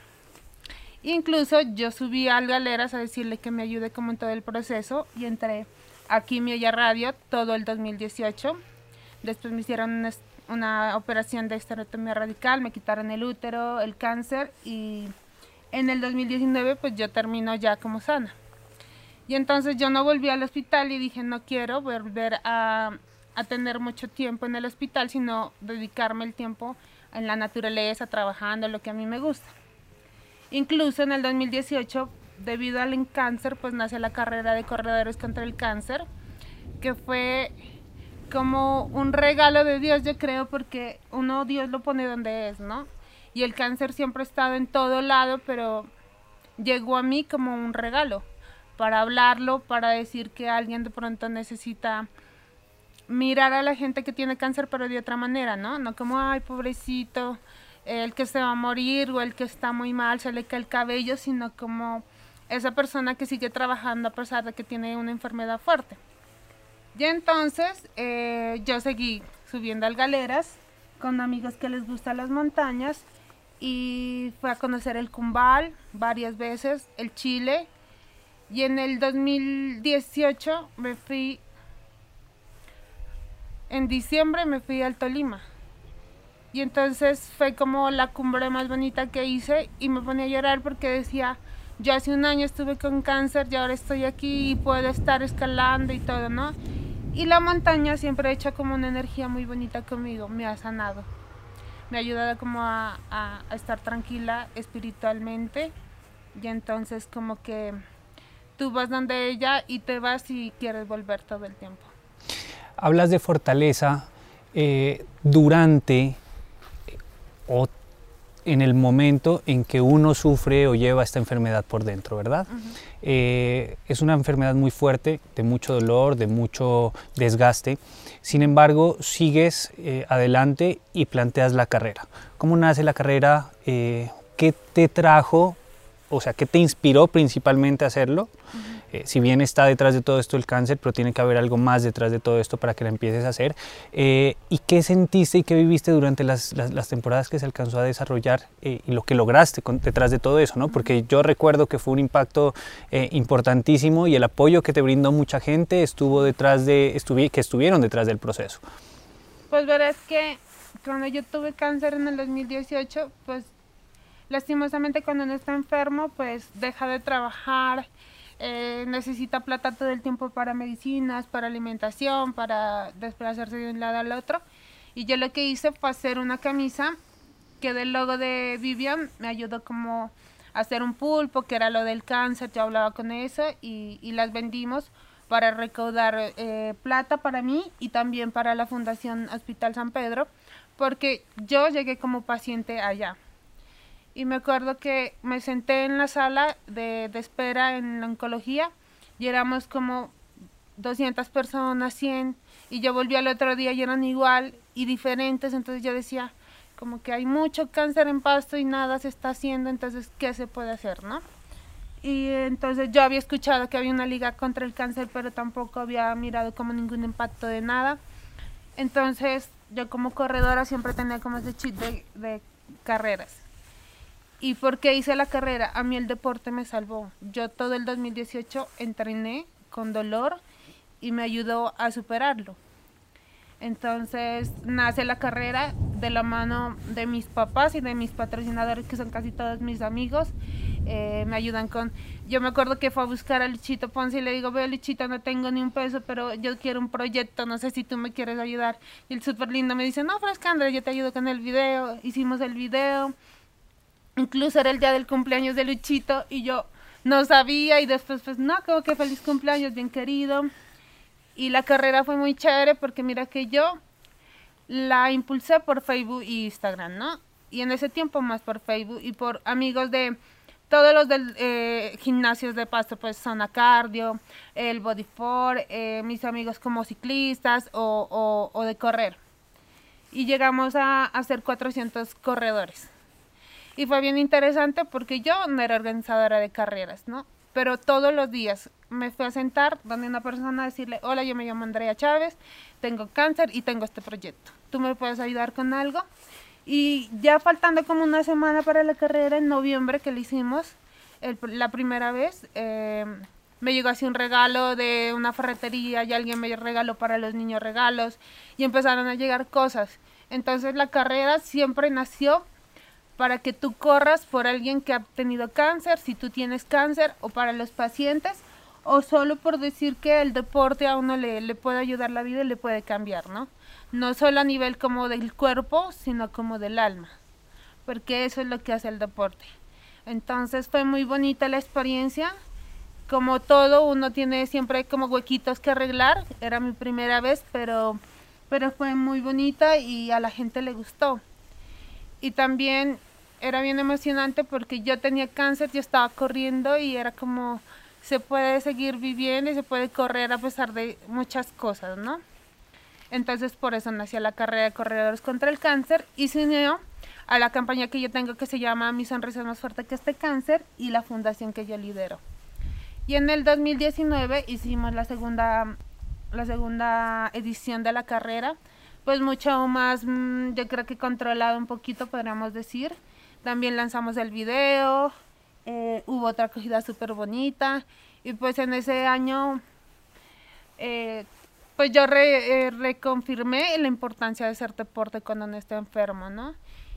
Incluso 1.04 1.62
yo 1.62 1.92
subí 1.92 2.28
al 2.28 2.48
Galeras 2.48 2.94
a 2.94 2.98
decirle 2.98 3.38
que 3.38 3.52
me 3.52 3.64
ayude 3.64 3.92
como 3.92 4.12
en 4.12 4.18
todo 4.18 4.32
el 4.32 4.42
proceso 4.42 5.08
y 5.16 5.26
entré 5.26 5.66
aquí 6.10 6.42
mi 6.42 6.58
Radio 6.72 7.14
todo 7.30 7.56
el 7.56 7.64
2018. 7.64 8.58
Después 9.24 9.54
me 9.54 9.62
hicieron 9.62 9.92
una, 9.92 10.12
una 10.50 10.98
operación 10.98 11.48
de 11.48 11.56
esterotomía 11.56 12.14
radical, 12.14 12.62
me 12.62 12.72
quitaron 12.72 13.12
el 13.12 13.24
útero, 13.24 13.80
el 13.80 13.96
cáncer 13.96 14.52
y 14.66 15.08
en 15.72 15.90
el 15.90 16.02
2019 16.02 16.76
pues 16.76 16.96
yo 16.96 17.10
termino 17.10 17.56
ya 17.56 17.78
como 17.78 18.00
sana. 18.00 18.34
Y 19.28 19.36
entonces 19.36 19.76
yo 19.76 19.90
no 19.90 20.04
volví 20.04 20.30
al 20.30 20.44
hospital 20.44 20.92
y 20.92 20.98
dije, 20.98 21.22
no 21.22 21.44
quiero 21.44 21.82
volver 21.82 22.40
a, 22.46 22.98
a 23.38 23.44
tener 23.44 23.80
mucho 23.80 24.08
tiempo 24.08 24.48
en 24.48 24.56
el 24.56 24.66
hospital, 24.66 25.12
sino 25.12 25.54
dedicarme 25.62 26.26
el 26.26 26.34
tiempo 26.34 26.76
en 27.14 27.28
la 27.28 27.36
naturaleza, 27.36 28.08
trabajando, 28.08 28.68
lo 28.68 28.82
que 28.82 28.90
a 28.90 28.94
mí 28.94 29.06
me 29.06 29.20
gusta. 29.20 29.48
Incluso 30.50 31.04
en 31.04 31.12
el 31.12 31.22
2018, 31.22 32.10
debido 32.40 32.82
al 32.82 33.08
cáncer, 33.12 33.56
pues 33.56 33.76
nace 33.76 34.00
la 34.00 34.10
carrera 34.10 34.56
de 34.56 34.64
corredores 34.64 35.18
contra 35.18 35.44
el 35.44 35.56
cáncer, 35.56 36.06
que 36.82 36.96
fue 36.96 37.52
como 38.32 38.86
un 38.86 39.14
regalo 39.14 39.64
de 39.64 39.80
Dios, 39.80 40.02
yo 40.02 40.18
creo, 40.18 40.48
porque 40.48 41.00
uno 41.12 41.46
Dios 41.46 41.70
lo 41.70 41.82
pone 41.82 42.08
donde 42.08 42.50
es, 42.50 42.60
¿no? 42.60 42.88
Y 43.36 43.44
el 43.44 43.54
cáncer 43.54 43.94
siempre 43.94 44.22
ha 44.22 44.24
estado 44.24 44.56
en 44.56 44.66
todo 44.66 45.04
lado, 45.04 45.38
pero 45.46 45.86
llegó 46.58 46.98
a 46.98 47.04
mí 47.04 47.24
como 47.24 47.54
un 47.54 47.76
regalo 47.76 48.24
para 48.78 49.02
hablarlo, 49.02 49.60
para 49.60 49.90
decir 49.90 50.32
que 50.32 50.50
alguien 50.50 50.84
de 50.84 50.90
pronto 50.90 51.30
necesita 51.30 52.08
mirar 53.08 53.54
a 53.54 53.62
la 53.62 53.76
gente 53.76 54.04
que 54.04 54.14
tiene 54.14 54.38
cáncer, 54.38 54.68
pero 54.68 54.90
de 54.90 54.98
otra 54.98 55.18
manera, 55.18 55.56
¿no? 55.56 55.80
No 55.80 55.96
como, 55.96 56.20
ay, 56.20 56.42
pobrecito, 56.42 57.38
el 57.86 58.14
que 58.14 58.26
se 58.26 58.40
va 58.40 58.52
a 58.52 58.56
morir 58.56 59.12
o 59.12 59.22
el 59.22 59.34
que 59.34 59.46
está 59.46 59.72
muy 59.72 59.94
mal, 59.94 60.20
se 60.20 60.32
le 60.32 60.44
cae 60.44 60.60
el 60.60 60.68
cabello, 60.68 61.18
sino 61.18 61.54
como 61.56 62.04
esa 62.50 62.72
persona 62.72 63.16
que 63.16 63.26
sigue 63.26 63.50
trabajando 63.50 64.10
a 64.10 64.12
pesar 64.12 64.44
de 64.44 64.54
que 64.54 64.64
tiene 64.64 64.98
una 64.98 65.12
enfermedad 65.12 65.60
fuerte. 65.60 65.98
Y 66.98 67.04
entonces 67.06 67.88
eh, 67.96 68.62
yo 68.66 68.80
seguí 68.80 69.22
subiendo 69.50 69.86
al 69.86 69.96
galeras 69.96 70.58
con 71.00 71.22
amigos 71.22 71.56
que 71.56 71.70
les 71.70 71.86
gustan 71.86 72.18
las 72.18 72.30
montañas 72.30 73.04
y 73.60 74.34
fue 74.42 74.52
a 74.52 74.56
conocer 74.56 74.98
el 74.98 75.10
Cumbal 75.12 75.74
varias 75.94 76.38
veces, 76.38 76.88
el 76.98 77.14
Chile, 77.14 77.68
y 78.50 78.64
en 78.64 78.80
el 78.80 79.00
2018 79.00 80.70
me 80.78 80.96
fui, 80.96 81.40
en 83.70 83.88
diciembre 83.88 84.46
me 84.46 84.60
fui 84.60 84.82
al 84.82 84.96
Tolima. 84.96 85.42
Y 86.54 86.62
entonces 86.62 87.32
fue 87.38 87.54
como 87.54 87.90
la 87.92 88.08
cumbre 88.08 88.50
más 88.50 88.68
bonita 88.68 89.08
que 89.08 89.26
hice 89.26 89.70
y 89.80 89.90
me 89.90 90.02
ponía 90.02 90.26
a 90.26 90.30
llorar 90.30 90.62
porque 90.62 90.90
decía, 90.90 91.38
yo 91.80 91.94
hace 91.94 92.14
un 92.14 92.26
año 92.26 92.46
estuve 92.46 92.78
con 92.78 93.02
cáncer 93.02 93.48
y 93.52 93.56
ahora 93.56 93.74
estoy 93.74 94.06
aquí 94.06 94.52
y 94.52 94.56
puedo 94.56 94.88
estar 94.88 95.22
escalando 95.22 95.94
y 95.94 96.00
todo, 96.00 96.30
¿no? 96.30 96.54
Y 97.14 97.26
la 97.26 97.40
montaña 97.40 97.98
siempre 97.98 98.30
ha 98.30 98.32
hecho 98.32 98.54
como 98.54 98.76
una 98.76 98.88
energía 98.88 99.28
muy 99.28 99.46
bonita 99.46 99.82
conmigo, 99.82 100.30
me 100.30 100.46
ha 100.46 100.56
sanado. 100.56 101.04
Me 101.90 101.98
ha 101.98 102.00
ayudado 102.00 102.38
como 102.38 102.62
a, 102.62 103.00
a 103.12 103.56
estar 103.56 103.80
tranquila 103.80 104.48
espiritualmente 104.56 105.72
y 106.42 106.48
entonces 106.48 107.08
como 107.12 107.42
que 107.42 107.74
tú 108.58 108.72
vas 108.72 108.90
donde 108.90 109.30
ella 109.30 109.64
y 109.68 109.80
te 109.80 110.00
vas 110.00 110.30
y 110.30 110.52
quieres 110.60 110.88
volver 110.88 111.22
todo 111.22 111.46
el 111.46 111.56
tiempo. 111.56 111.87
Hablas 112.78 113.10
de 113.10 113.20
fortaleza 113.20 114.06
eh, 114.54 115.06
durante 115.24 116.16
o 117.48 117.68
en 118.46 118.62
el 118.62 118.74
momento 118.74 119.42
en 119.46 119.66
que 119.66 119.82
uno 119.82 120.14
sufre 120.14 120.68
o 120.68 120.76
lleva 120.76 121.04
esta 121.04 121.20
enfermedad 121.20 121.66
por 121.66 121.84
dentro, 121.84 122.16
¿verdad? 122.16 122.48
Eh, 123.02 123.76
es 123.90 124.02
una 124.02 124.14
enfermedad 124.14 124.56
muy 124.56 124.72
fuerte, 124.72 125.20
de 125.36 125.44
mucho 125.44 125.74
dolor, 125.74 126.16
de 126.16 126.28
mucho 126.28 126.94
desgaste. 127.18 127.78
Sin 128.22 128.42
embargo, 128.42 128.96
sigues 129.02 129.72
eh, 129.78 130.06
adelante 130.08 130.80
y 130.94 131.08
planteas 131.08 131.52
la 131.52 131.66
carrera. 131.66 132.08
¿Cómo 132.38 132.56
nace 132.56 132.84
la 132.84 132.94
carrera? 132.94 133.52
¿Qué 133.66 134.54
te 134.74 134.88
trajo 134.88 135.58
o 136.10 136.22
sea, 136.22 136.34
¿qué 136.34 136.46
te 136.46 136.60
inspiró 136.60 137.08
principalmente 137.08 137.84
a 137.84 137.88
hacerlo? 137.88 138.30
Eh, 138.94 139.04
si 139.06 139.20
bien 139.20 139.42
está 139.42 139.66
detrás 139.66 139.94
de 139.94 140.02
todo 140.02 140.20
esto 140.20 140.38
el 140.38 140.46
cáncer, 140.46 140.78
pero 140.78 140.94
tiene 140.94 141.14
que 141.14 141.22
haber 141.22 141.38
algo 141.38 141.58
más 141.58 141.84
detrás 141.84 142.12
de 142.12 142.20
todo 142.20 142.40
esto 142.40 142.58
para 142.58 142.74
que 142.74 142.84
la 142.84 142.90
empieces 142.90 143.26
a 143.26 143.30
hacer. 143.30 143.56
Eh, 143.92 144.36
¿Y 144.50 144.60
qué 144.60 144.82
sentiste 144.84 145.40
y 145.40 145.44
qué 145.44 145.56
viviste 145.56 145.92
durante 145.92 146.24
las, 146.24 146.54
las, 146.54 146.88
temporadas 146.88 147.30
que 147.30 147.40
se 147.40 147.46
alcanzó 147.46 147.80
a 147.80 147.84
desarrollar 147.84 148.48
eh, 148.62 148.80
y 148.88 148.92
lo 148.92 149.04
que 149.04 149.16
lograste 149.16 149.62
detrás 149.84 150.12
de 150.12 150.20
todo 150.20 150.40
eso? 150.40 150.58
¿no? 150.58 150.70
Porque 150.70 151.04
yo 151.08 151.22
recuerdo 151.24 151.68
que 151.68 151.80
fue 151.80 151.94
un 151.94 152.00
impacto 152.00 152.54
importantísimo 152.92 154.08
y 154.08 154.16
el 154.16 154.24
apoyo 154.24 154.62
que 154.62 154.74
te 154.74 154.82
brindó 154.82 155.12
mucha 155.12 155.40
gente 155.40 155.84
estuvo 155.84 156.24
detrás 156.24 156.66
de, 156.66 156.96
estuvi 156.96 157.30
que 157.30 157.42
estuvieron 157.42 157.82
detrás 157.82 158.08
del 158.08 158.18
proceso. 158.18 158.60
Pues 159.50 159.66
verás 159.66 159.96
que 160.08 160.38
cuando 160.84 161.08
yo 161.08 161.24
tuve 161.24 161.54
cáncer 161.54 161.94
en 161.94 162.08
el 162.08 162.18
2018, 162.18 163.12
pues 163.26 163.44
lastimosamente 164.30 165.02
cuando 165.02 165.24
uno 165.24 165.34
está 165.34 165.54
enfermo, 165.54 166.10
pues 166.10 166.48
deja 166.56 166.88
de 166.88 167.00
trabajar, 167.00 167.88
eh, 168.40 168.86
necesita 168.88 169.42
plata 169.42 169.72
todo 169.72 169.90
el 169.90 170.02
tiempo 170.02 170.30
para 170.30 170.54
medicinas, 170.54 171.26
para 171.26 171.48
alimentación, 171.48 172.34
para 172.34 172.92
desplazarse 172.94 173.58
de 173.58 173.72
un 173.72 173.80
lado 173.80 173.98
al 173.98 174.12
otro. 174.12 174.42
Y 174.96 175.06
yo 175.06 175.18
lo 175.18 175.32
que 175.32 175.48
hice 175.48 175.72
fue 175.72 175.90
hacer 175.90 176.20
una 176.20 176.38
camisa 176.38 176.96
que 177.62 177.74
del 177.74 177.94
logo 177.94 178.18
de 178.18 178.58
Vivian 178.60 179.10
me 179.20 179.28
ayudó 179.28 179.64
como 179.64 180.12
a 180.54 180.60
hacer 180.60 180.84
un 180.84 180.94
pulpo, 180.94 181.44
que 181.44 181.56
era 181.56 181.70
lo 181.70 181.84
del 181.84 182.04
cáncer, 182.04 182.52
yo 182.52 182.64
hablaba 182.64 182.92
con 182.92 183.12
eso 183.12 183.44
y, 183.62 184.00
y 184.02 184.12
las 184.12 184.32
vendimos 184.32 184.92
para 185.28 185.52
recaudar 185.52 186.34
eh, 186.38 186.74
plata 186.84 187.18
para 187.18 187.42
mí 187.42 187.72
y 187.80 187.90
también 187.90 188.32
para 188.32 188.56
la 188.56 188.66
Fundación 188.66 189.30
Hospital 189.30 189.76
San 189.76 189.92
Pedro, 189.92 190.28
porque 190.78 191.24
yo 191.38 191.68
llegué 191.70 191.98
como 191.98 192.22
paciente 192.22 192.80
allá 192.80 193.18
y 194.18 194.26
me 194.26 194.34
acuerdo 194.34 194.80
que 194.80 195.14
me 195.22 195.42
senté 195.42 195.86
en 195.86 196.00
la 196.00 196.08
sala 196.08 196.58
de, 196.66 197.06
espera 197.14 197.78
en 197.78 198.02
la 198.02 198.08
oncología 198.08 198.72
y 199.20 199.28
éramos 199.28 199.68
como 199.68 200.10
200 200.78 201.30
personas, 201.30 201.94
100, 201.94 202.36
y 202.72 202.80
yo 202.80 202.96
volví 202.96 203.16
al 203.16 203.28
otro 203.28 203.56
día 203.56 203.74
y 203.74 203.84
eran 203.84 204.04
igual 204.04 204.56
y 204.74 204.86
diferentes, 204.86 205.54
entonces 205.54 205.84
yo 205.84 205.94
decía, 205.94 206.34
como 206.80 207.04
que 207.04 207.14
hay 207.14 207.28
mucho 207.28 207.70
cáncer 207.70 208.08
en 208.08 208.22
pasto 208.22 208.58
y 208.58 208.66
nada 208.66 208.98
se 208.98 209.08
está 209.08 209.30
haciendo, 209.30 209.70
entonces, 209.70 210.10
¿qué 210.18 210.34
se 210.34 210.48
puede 210.48 210.72
hacer, 210.72 211.04
no? 211.04 211.22
Y 212.02 212.30
entonces 212.30 212.90
yo 212.92 213.04
había 213.04 213.20
escuchado 213.20 213.70
que 213.70 213.78
había 213.78 213.92
una 213.92 214.08
liga 214.08 214.32
contra 214.32 214.66
el 214.66 214.74
cáncer, 214.74 215.10
pero 215.14 215.30
tampoco 215.30 215.80
había 215.80 216.16
mirado 216.16 216.56
como 216.56 216.74
ningún 216.74 217.04
impacto 217.04 217.46
de 217.46 217.62
nada. 217.62 218.00
Entonces, 218.78 219.50
yo 219.70 219.92
como 219.92 220.10
corredora 220.10 220.66
siempre 220.66 220.96
tenía 220.96 221.20
como 221.20 221.38
ese 221.38 221.54
chip 221.54 221.76
de 221.76 222.42
carreras. 222.84 223.47
¿Y 224.40 224.54
por 224.54 224.78
qué 224.80 224.94
hice 224.94 225.16
la 225.16 225.26
carrera? 225.26 225.72
A 225.74 225.84
mí 225.84 225.98
el 225.98 226.08
deporte 226.08 226.52
me 226.52 226.64
salvó. 226.64 227.12
Yo 227.22 227.50
todo 227.50 227.74
el 227.74 227.86
2018 227.86 228.68
entrené 228.78 229.48
con 229.70 229.94
dolor 229.94 230.42
y 231.02 231.12
me 231.12 231.24
ayudó 231.24 231.74
a 231.78 231.92
superarlo. 231.92 232.56
Entonces 233.60 234.52
nace 234.64 235.04
la 235.04 235.18
carrera 235.18 235.74
de 236.00 236.12
la 236.12 236.22
mano 236.22 236.78
de 236.94 237.08
mis 237.08 237.26
papás 237.26 237.74
y 237.74 237.82
de 237.82 237.96
mis 237.96 238.12
patrocinadores, 238.12 238.88
que 238.88 238.96
son 238.96 239.10
casi 239.10 239.32
todos 239.32 239.60
mis 239.62 239.82
amigos. 239.82 240.30
eh, 240.86 241.26
me 241.28 241.36
ayudan 241.36 241.68
con... 241.68 241.92
Yo 242.30 242.40
me 242.40 242.48
acuerdo 242.48 242.80
que 242.80 242.92
fue 242.92 243.04
a 243.04 243.06
buscar 243.08 243.42
a 243.42 243.48
Luchito 243.48 243.90
Ponce 243.90 244.20
y 244.20 244.22
le 244.22 244.32
digo, 244.32 244.52
veo 244.52 244.68
Luchito, 244.68 245.08
no 245.08 245.20
tengo 245.20 245.52
ni 245.52 245.62
un 245.62 245.72
peso, 245.72 246.00
pero 246.02 246.34
yo 246.36 246.58
quiero 246.60 246.80
un 246.80 246.90
proyecto, 246.90 247.46
no 247.46 247.58
sé 247.58 247.72
si 247.72 247.84
tú 247.84 247.98
me 247.98 248.14
quieres 248.14 248.40
ayudar. 248.40 248.80
Y 249.10 249.16
el 249.16 249.22
súper 249.22 249.50
lindo 249.52 249.76
me 249.76 249.84
dice, 249.84 250.04
no, 250.04 250.18
Fresca 250.20 250.52
Andrés, 250.52 250.74
yo 250.74 250.82
te 250.84 250.92
ayudo 250.92 251.12
con 251.12 251.28
el 251.28 251.40
video. 251.40 252.00
Hicimos 252.04 252.40
el 252.40 252.54
video. 252.54 253.14
Incluso 254.18 254.60
era 254.60 254.72
el 254.72 254.80
día 254.80 254.92
del 254.92 255.08
cumpleaños 255.08 255.56
de 255.56 255.64
Luchito 255.64 256.26
y 256.30 256.44
yo 256.44 256.66
no 257.04 257.24
sabía 257.24 257.80
y 257.80 257.86
después 257.86 258.22
pues 258.22 258.38
no, 258.38 258.56
como 258.66 258.82
que 258.82 258.96
feliz 258.96 259.22
cumpleaños, 259.22 259.74
bien 259.74 259.90
querido. 259.90 260.44
Y 261.36 261.50
la 261.50 261.64
carrera 261.64 262.04
fue 262.04 262.18
muy 262.18 262.34
chévere 262.34 262.76
porque 262.76 263.04
mira 263.04 263.28
que 263.28 263.48
yo 263.48 263.78
la 264.68 265.12
impulsé 265.12 265.60
por 265.60 265.82
Facebook 265.82 266.24
e 266.24 266.46
Instagram, 266.46 266.98
¿no? 266.98 267.20
Y 267.50 267.62
en 267.62 267.72
ese 267.72 267.90
tiempo 267.90 268.22
más 268.22 268.42
por 268.42 268.60
Facebook 268.60 269.00
y 269.02 269.14
por 269.14 269.42
amigos 269.46 269.90
de 269.92 270.18
todos 270.70 270.94
los 270.94 271.08
del 271.08 271.34
eh, 271.38 271.98
gimnasios 272.02 272.56
de 272.56 272.66
pasto, 272.66 272.98
pues 272.98 273.18
Zona 273.18 273.48
Cardio, 273.48 274.20
el 274.54 274.82
Body 274.82 275.06
for, 275.06 275.64
eh, 275.70 276.02
mis 276.04 276.26
amigos 276.26 276.60
como 276.60 276.84
ciclistas 276.84 277.70
o, 277.72 278.50
o, 278.54 278.64
de 278.64 278.76
correr. 278.76 279.16
Y 280.12 280.26
llegamos 280.26 280.76
a, 280.76 281.06
hacer 281.06 281.42
400 281.42 282.16
corredores. 282.16 282.90
Y 283.78 283.86
fue 283.86 284.02
bien 284.02 284.18
interesante 284.18 284.86
porque 284.86 285.22
yo 285.22 285.48
no 285.48 285.62
era 285.62 285.76
organizadora 285.76 286.40
de 286.40 286.50
carreras, 286.50 287.08
¿no? 287.08 287.26
Pero 287.54 287.78
todos 287.78 288.14
los 288.14 288.30
días 288.30 288.72
me 288.90 289.12
fui 289.12 289.26
a 289.26 289.32
sentar 289.32 289.78
donde 289.84 290.08
una 290.08 290.22
persona 290.22 290.64
a 290.64 290.66
decirle, 290.66 291.00
hola, 291.04 291.24
yo 291.24 291.36
me 291.36 291.46
llamo 291.46 291.64
Andrea 291.64 291.96
Chávez, 291.96 292.38
tengo 292.82 293.08
cáncer 293.14 293.50
y 293.56 293.62
tengo 293.62 293.86
este 293.86 294.02
proyecto. 294.02 294.52
¿Tú 294.72 294.80
me 294.80 294.96
puedes 294.96 295.20
ayudar 295.20 295.54
con 295.54 295.74
algo? 295.74 296.04
Y 296.66 297.10
ya 297.22 297.40
faltando 297.40 297.84
como 297.86 298.04
una 298.04 298.24
semana 298.24 298.64
para 298.64 298.84
la 298.84 298.96
carrera, 298.96 299.38
en 299.38 299.48
noviembre 299.48 300.00
que 300.00 300.12
le 300.12 300.22
hicimos, 300.22 300.74
la 301.42 301.70
primera 301.70 302.12
vez, 302.12 302.48
em, 302.56 303.22
me 303.60 303.74
llegó 303.74 303.90
así 303.90 304.06
un 304.06 304.16
regalo 304.16 304.76
de 304.76 305.14
una 305.16 305.34
ferretería 305.34 306.04
y 306.04 306.14
alguien 306.14 306.40
me 306.40 306.56
regaló 306.56 306.96
para 306.96 307.18
los 307.18 307.34
niños 307.36 307.62
regalos 307.62 308.20
y 308.58 308.64
empezaron 308.64 309.08
a 309.08 309.16
llegar 309.16 309.48
cosas. 309.48 310.00
Entonces 310.30 310.76
la 310.76 310.88
carrera 310.88 311.40
siempre 311.40 311.90
nació 311.90 312.44
para 313.18 313.40
que 313.40 313.52
tú 313.52 313.74
corras 313.74 314.26
por 314.26 314.48
alguien 314.48 314.82
que 314.82 314.94
ha 314.94 315.00
tenido 315.16 315.52
cáncer, 315.52 315.98
si 315.98 316.16
tú 316.16 316.30
tienes 316.30 316.64
cáncer, 316.64 317.14
o 317.20 317.30
para 317.30 317.52
los 317.52 317.72
pacientes, 317.72 318.40
o 318.84 319.02
solo 319.02 319.36
por 319.36 319.60
decir 319.60 319.96
que 319.98 320.22
el 320.22 320.34
deporte 320.34 320.88
a 320.88 320.98
uno 320.98 321.18
le, 321.18 321.42
le 321.42 321.56
puede 321.56 321.80
ayudar 321.80 322.12
la 322.12 322.24
vida 322.24 322.42
y 322.42 322.48
le 322.48 322.56
puede 322.56 322.84
cambiar, 322.84 323.30
¿no? 323.30 323.48
no 323.92 324.14
solo 324.14 324.42
a 324.42 324.44
nivel 324.44 324.78
como 324.78 325.10
del 325.10 325.34
cuerpo, 325.34 325.92
sino 325.92 326.32
como 326.32 326.60
del 326.60 326.80
alma, 326.80 327.10
porque 327.86 328.26
eso 328.26 328.42
es 328.42 328.48
lo 328.48 328.62
que 328.62 328.74
hace 328.74 328.90
el 328.90 329.00
deporte. 329.00 329.46
Entonces 330.06 330.68
fue 330.68 330.84
muy 330.84 331.04
bonita 331.04 331.48
la 331.50 331.58
experiencia. 331.58 332.34
Como 333.10 333.40
todo, 333.40 333.86
uno 333.86 334.12
tiene 334.12 334.46
siempre 334.48 334.86
como 334.86 335.06
huequitos 335.08 335.60
que 335.60 335.72
arreglar. 335.72 336.26
Era 336.42 336.60
mi 336.60 336.74
primera 336.74 337.22
vez, 337.22 337.44
pero, 337.52 338.00
pero 338.50 338.72
fue 338.72 338.96
muy 338.96 339.22
bonita 339.22 339.78
y 339.78 340.12
a 340.12 340.20
la 340.20 340.30
gente 340.30 340.62
le 340.62 340.74
gustó. 340.74 341.20
Y 342.20 342.32
también 342.32 343.00
era 343.42 343.62
bien 343.62 343.80
emocionante 343.80 344.44
porque 344.44 344.82
yo 344.82 345.00
tenía 345.00 345.28
cáncer, 345.28 345.72
yo 345.72 345.80
estaba 345.80 346.10
corriendo 346.10 346.78
y 346.78 346.98
era 346.98 347.12
como 347.12 347.62
se 348.02 348.20
puede 348.20 348.62
seguir 348.62 348.98
viviendo 348.98 349.52
y 349.52 349.54
se 349.54 349.64
puede 349.64 349.90
correr 349.90 350.32
a 350.32 350.38
pesar 350.38 350.74
de 350.74 350.98
muchas 351.08 351.52
cosas, 351.52 351.98
¿no? 351.98 352.20
Entonces 353.12 353.56
por 353.56 353.74
eso 353.74 353.92
nació 353.92 354.20
la 354.20 354.32
carrera 354.32 354.64
de 354.64 354.72
corredores 354.72 355.22
contra 355.22 355.50
el 355.50 355.60
cáncer 355.60 356.06
y 356.16 356.30
se 356.30 356.46
unió 356.46 356.80
a 357.28 357.40
la 357.40 357.52
campaña 357.52 357.88
que 357.88 358.02
yo 358.02 358.10
tengo 358.10 358.36
que 358.36 358.46
se 358.46 358.60
llama 358.60 358.92
Mi 358.92 359.06
sonrisa 359.06 359.42
es 359.42 359.46
más 359.46 359.60
fuerte 359.60 359.86
que 359.86 359.96
este 359.96 360.14
cáncer 360.14 360.64
y 360.78 360.90
la 360.90 361.04
fundación 361.04 361.54
que 361.54 361.66
yo 361.66 361.78
lidero. 361.78 362.20
Y 363.06 363.16
en 363.16 363.30
el 363.30 363.44
2019 363.44 364.46
hicimos 364.48 364.94
la 364.94 365.06
segunda, 365.06 365.78
la 366.32 366.46
segunda 366.46 367.30
edición 367.34 367.84
de 367.84 367.94
la 367.94 368.04
carrera, 368.04 368.56
pues 369.06 369.22
mucho 369.22 369.68
más, 369.68 370.04
mm, 370.04 370.54
yo 370.56 370.68
creo 370.68 370.86
que 370.86 370.98
controlado 370.98 371.58
un 371.58 371.68
poquito, 371.68 372.08
podríamos 372.08 372.54
decir. 372.54 372.94
También 373.48 373.78
lanzamos 373.78 374.18
el 374.18 374.30
video, 374.30 375.14
eh, 375.66 376.04
hubo 376.06 376.28
otra 376.28 376.48
acogida 376.48 376.82
súper 376.82 377.14
bonita 377.14 377.86
y 378.26 378.34
pues 378.34 378.60
en 378.60 378.74
ese 378.74 379.08
año 379.08 379.62
eh, 380.78 381.24
pues 381.78 381.94
yo 381.94 382.04
eh, 382.04 382.72
reconfirmé 382.72 383.78
la 383.78 383.88
importancia 383.88 384.46
de 384.46 384.52
hacer 384.52 384.76
deporte 384.76 385.22
cuando 385.22 385.46
uno 385.46 385.56
está 385.56 385.78
enfermo, 385.78 386.30
¿no? 386.30 386.56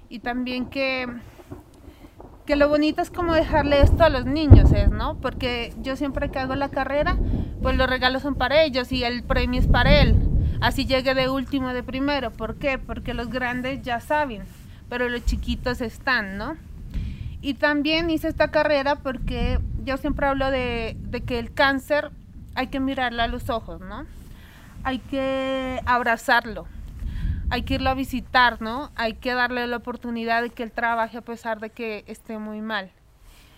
Y 0.09 0.19
también 0.19 0.67
que, 0.67 1.07
que 2.47 2.57
lo 2.57 2.69
bonito 2.69 3.01
es 3.01 3.13
como 3.13 3.33
dejarle 3.33 3.83
esto 3.83 4.03
a 4.03 4.09
los 4.09 4.27
niños, 4.27 4.73
¿es, 4.73 4.91
¿no? 4.91 5.21
Porque 5.21 5.73
yo 5.83 5.95
siempre 5.95 6.33
que 6.33 6.41
hago 6.41 6.57
la 6.57 6.71
carrera, 6.71 7.17
pues 7.63 7.77
los 7.77 7.89
regalos 7.89 8.23
son 8.23 8.35
para 8.35 8.65
ellos 8.65 8.91
y 8.91 9.05
el 9.05 9.23
premio 9.23 9.61
es 9.61 9.69
para 9.69 10.01
él. 10.01 10.17
Así 10.61 10.85
llegue 10.85 11.15
de 11.15 11.29
último, 11.29 11.73
de 11.73 11.85
primero. 11.85 12.33
¿Por 12.33 12.57
qué? 12.57 12.77
Porque 12.79 13.15
los 13.15 13.31
grandes 13.31 13.83
ya 13.83 14.01
saben, 14.01 14.43
pero 14.91 15.09
los 15.09 15.25
chiquitos 15.25 15.81
están, 15.81 16.37
¿no? 16.37 16.59
Y 17.41 17.55
también 17.55 18.11
hice 18.11 18.29
esta 18.29 18.51
carrera 18.51 18.97
porque 18.97 19.59
yo 19.85 19.97
siempre 19.97 20.27
hablo 20.27 20.51
de, 20.51 20.95
de 21.01 21.23
que 21.23 21.39
el 21.39 21.55
cáncer 21.55 22.11
hay 22.55 22.67
que 22.67 22.81
mirarle 22.81 23.23
a 23.23 23.29
los 23.29 23.49
ojos, 23.49 23.81
¿no? 23.81 24.05
hay 24.83 24.99
que 24.99 25.81
abrazarlo, 25.87 26.67
hay 27.51 27.63
que 27.63 27.75
irlo 27.75 27.91
a 27.91 27.95
visitar, 27.95 28.61
¿no? 28.63 28.91
Hay 28.95 29.15
que 29.15 29.35
darle 29.35 29.67
la 29.67 29.77
oportunidad 29.77 30.43
de 30.43 30.51
que 30.51 30.63
él 30.63 30.73
trabaje 30.73 31.19
a 31.19 31.23
pesar 31.23 31.61
de 31.61 31.71
que 31.71 32.05
esté 32.07 32.39
muy 32.39 32.61
mal. 32.61 32.91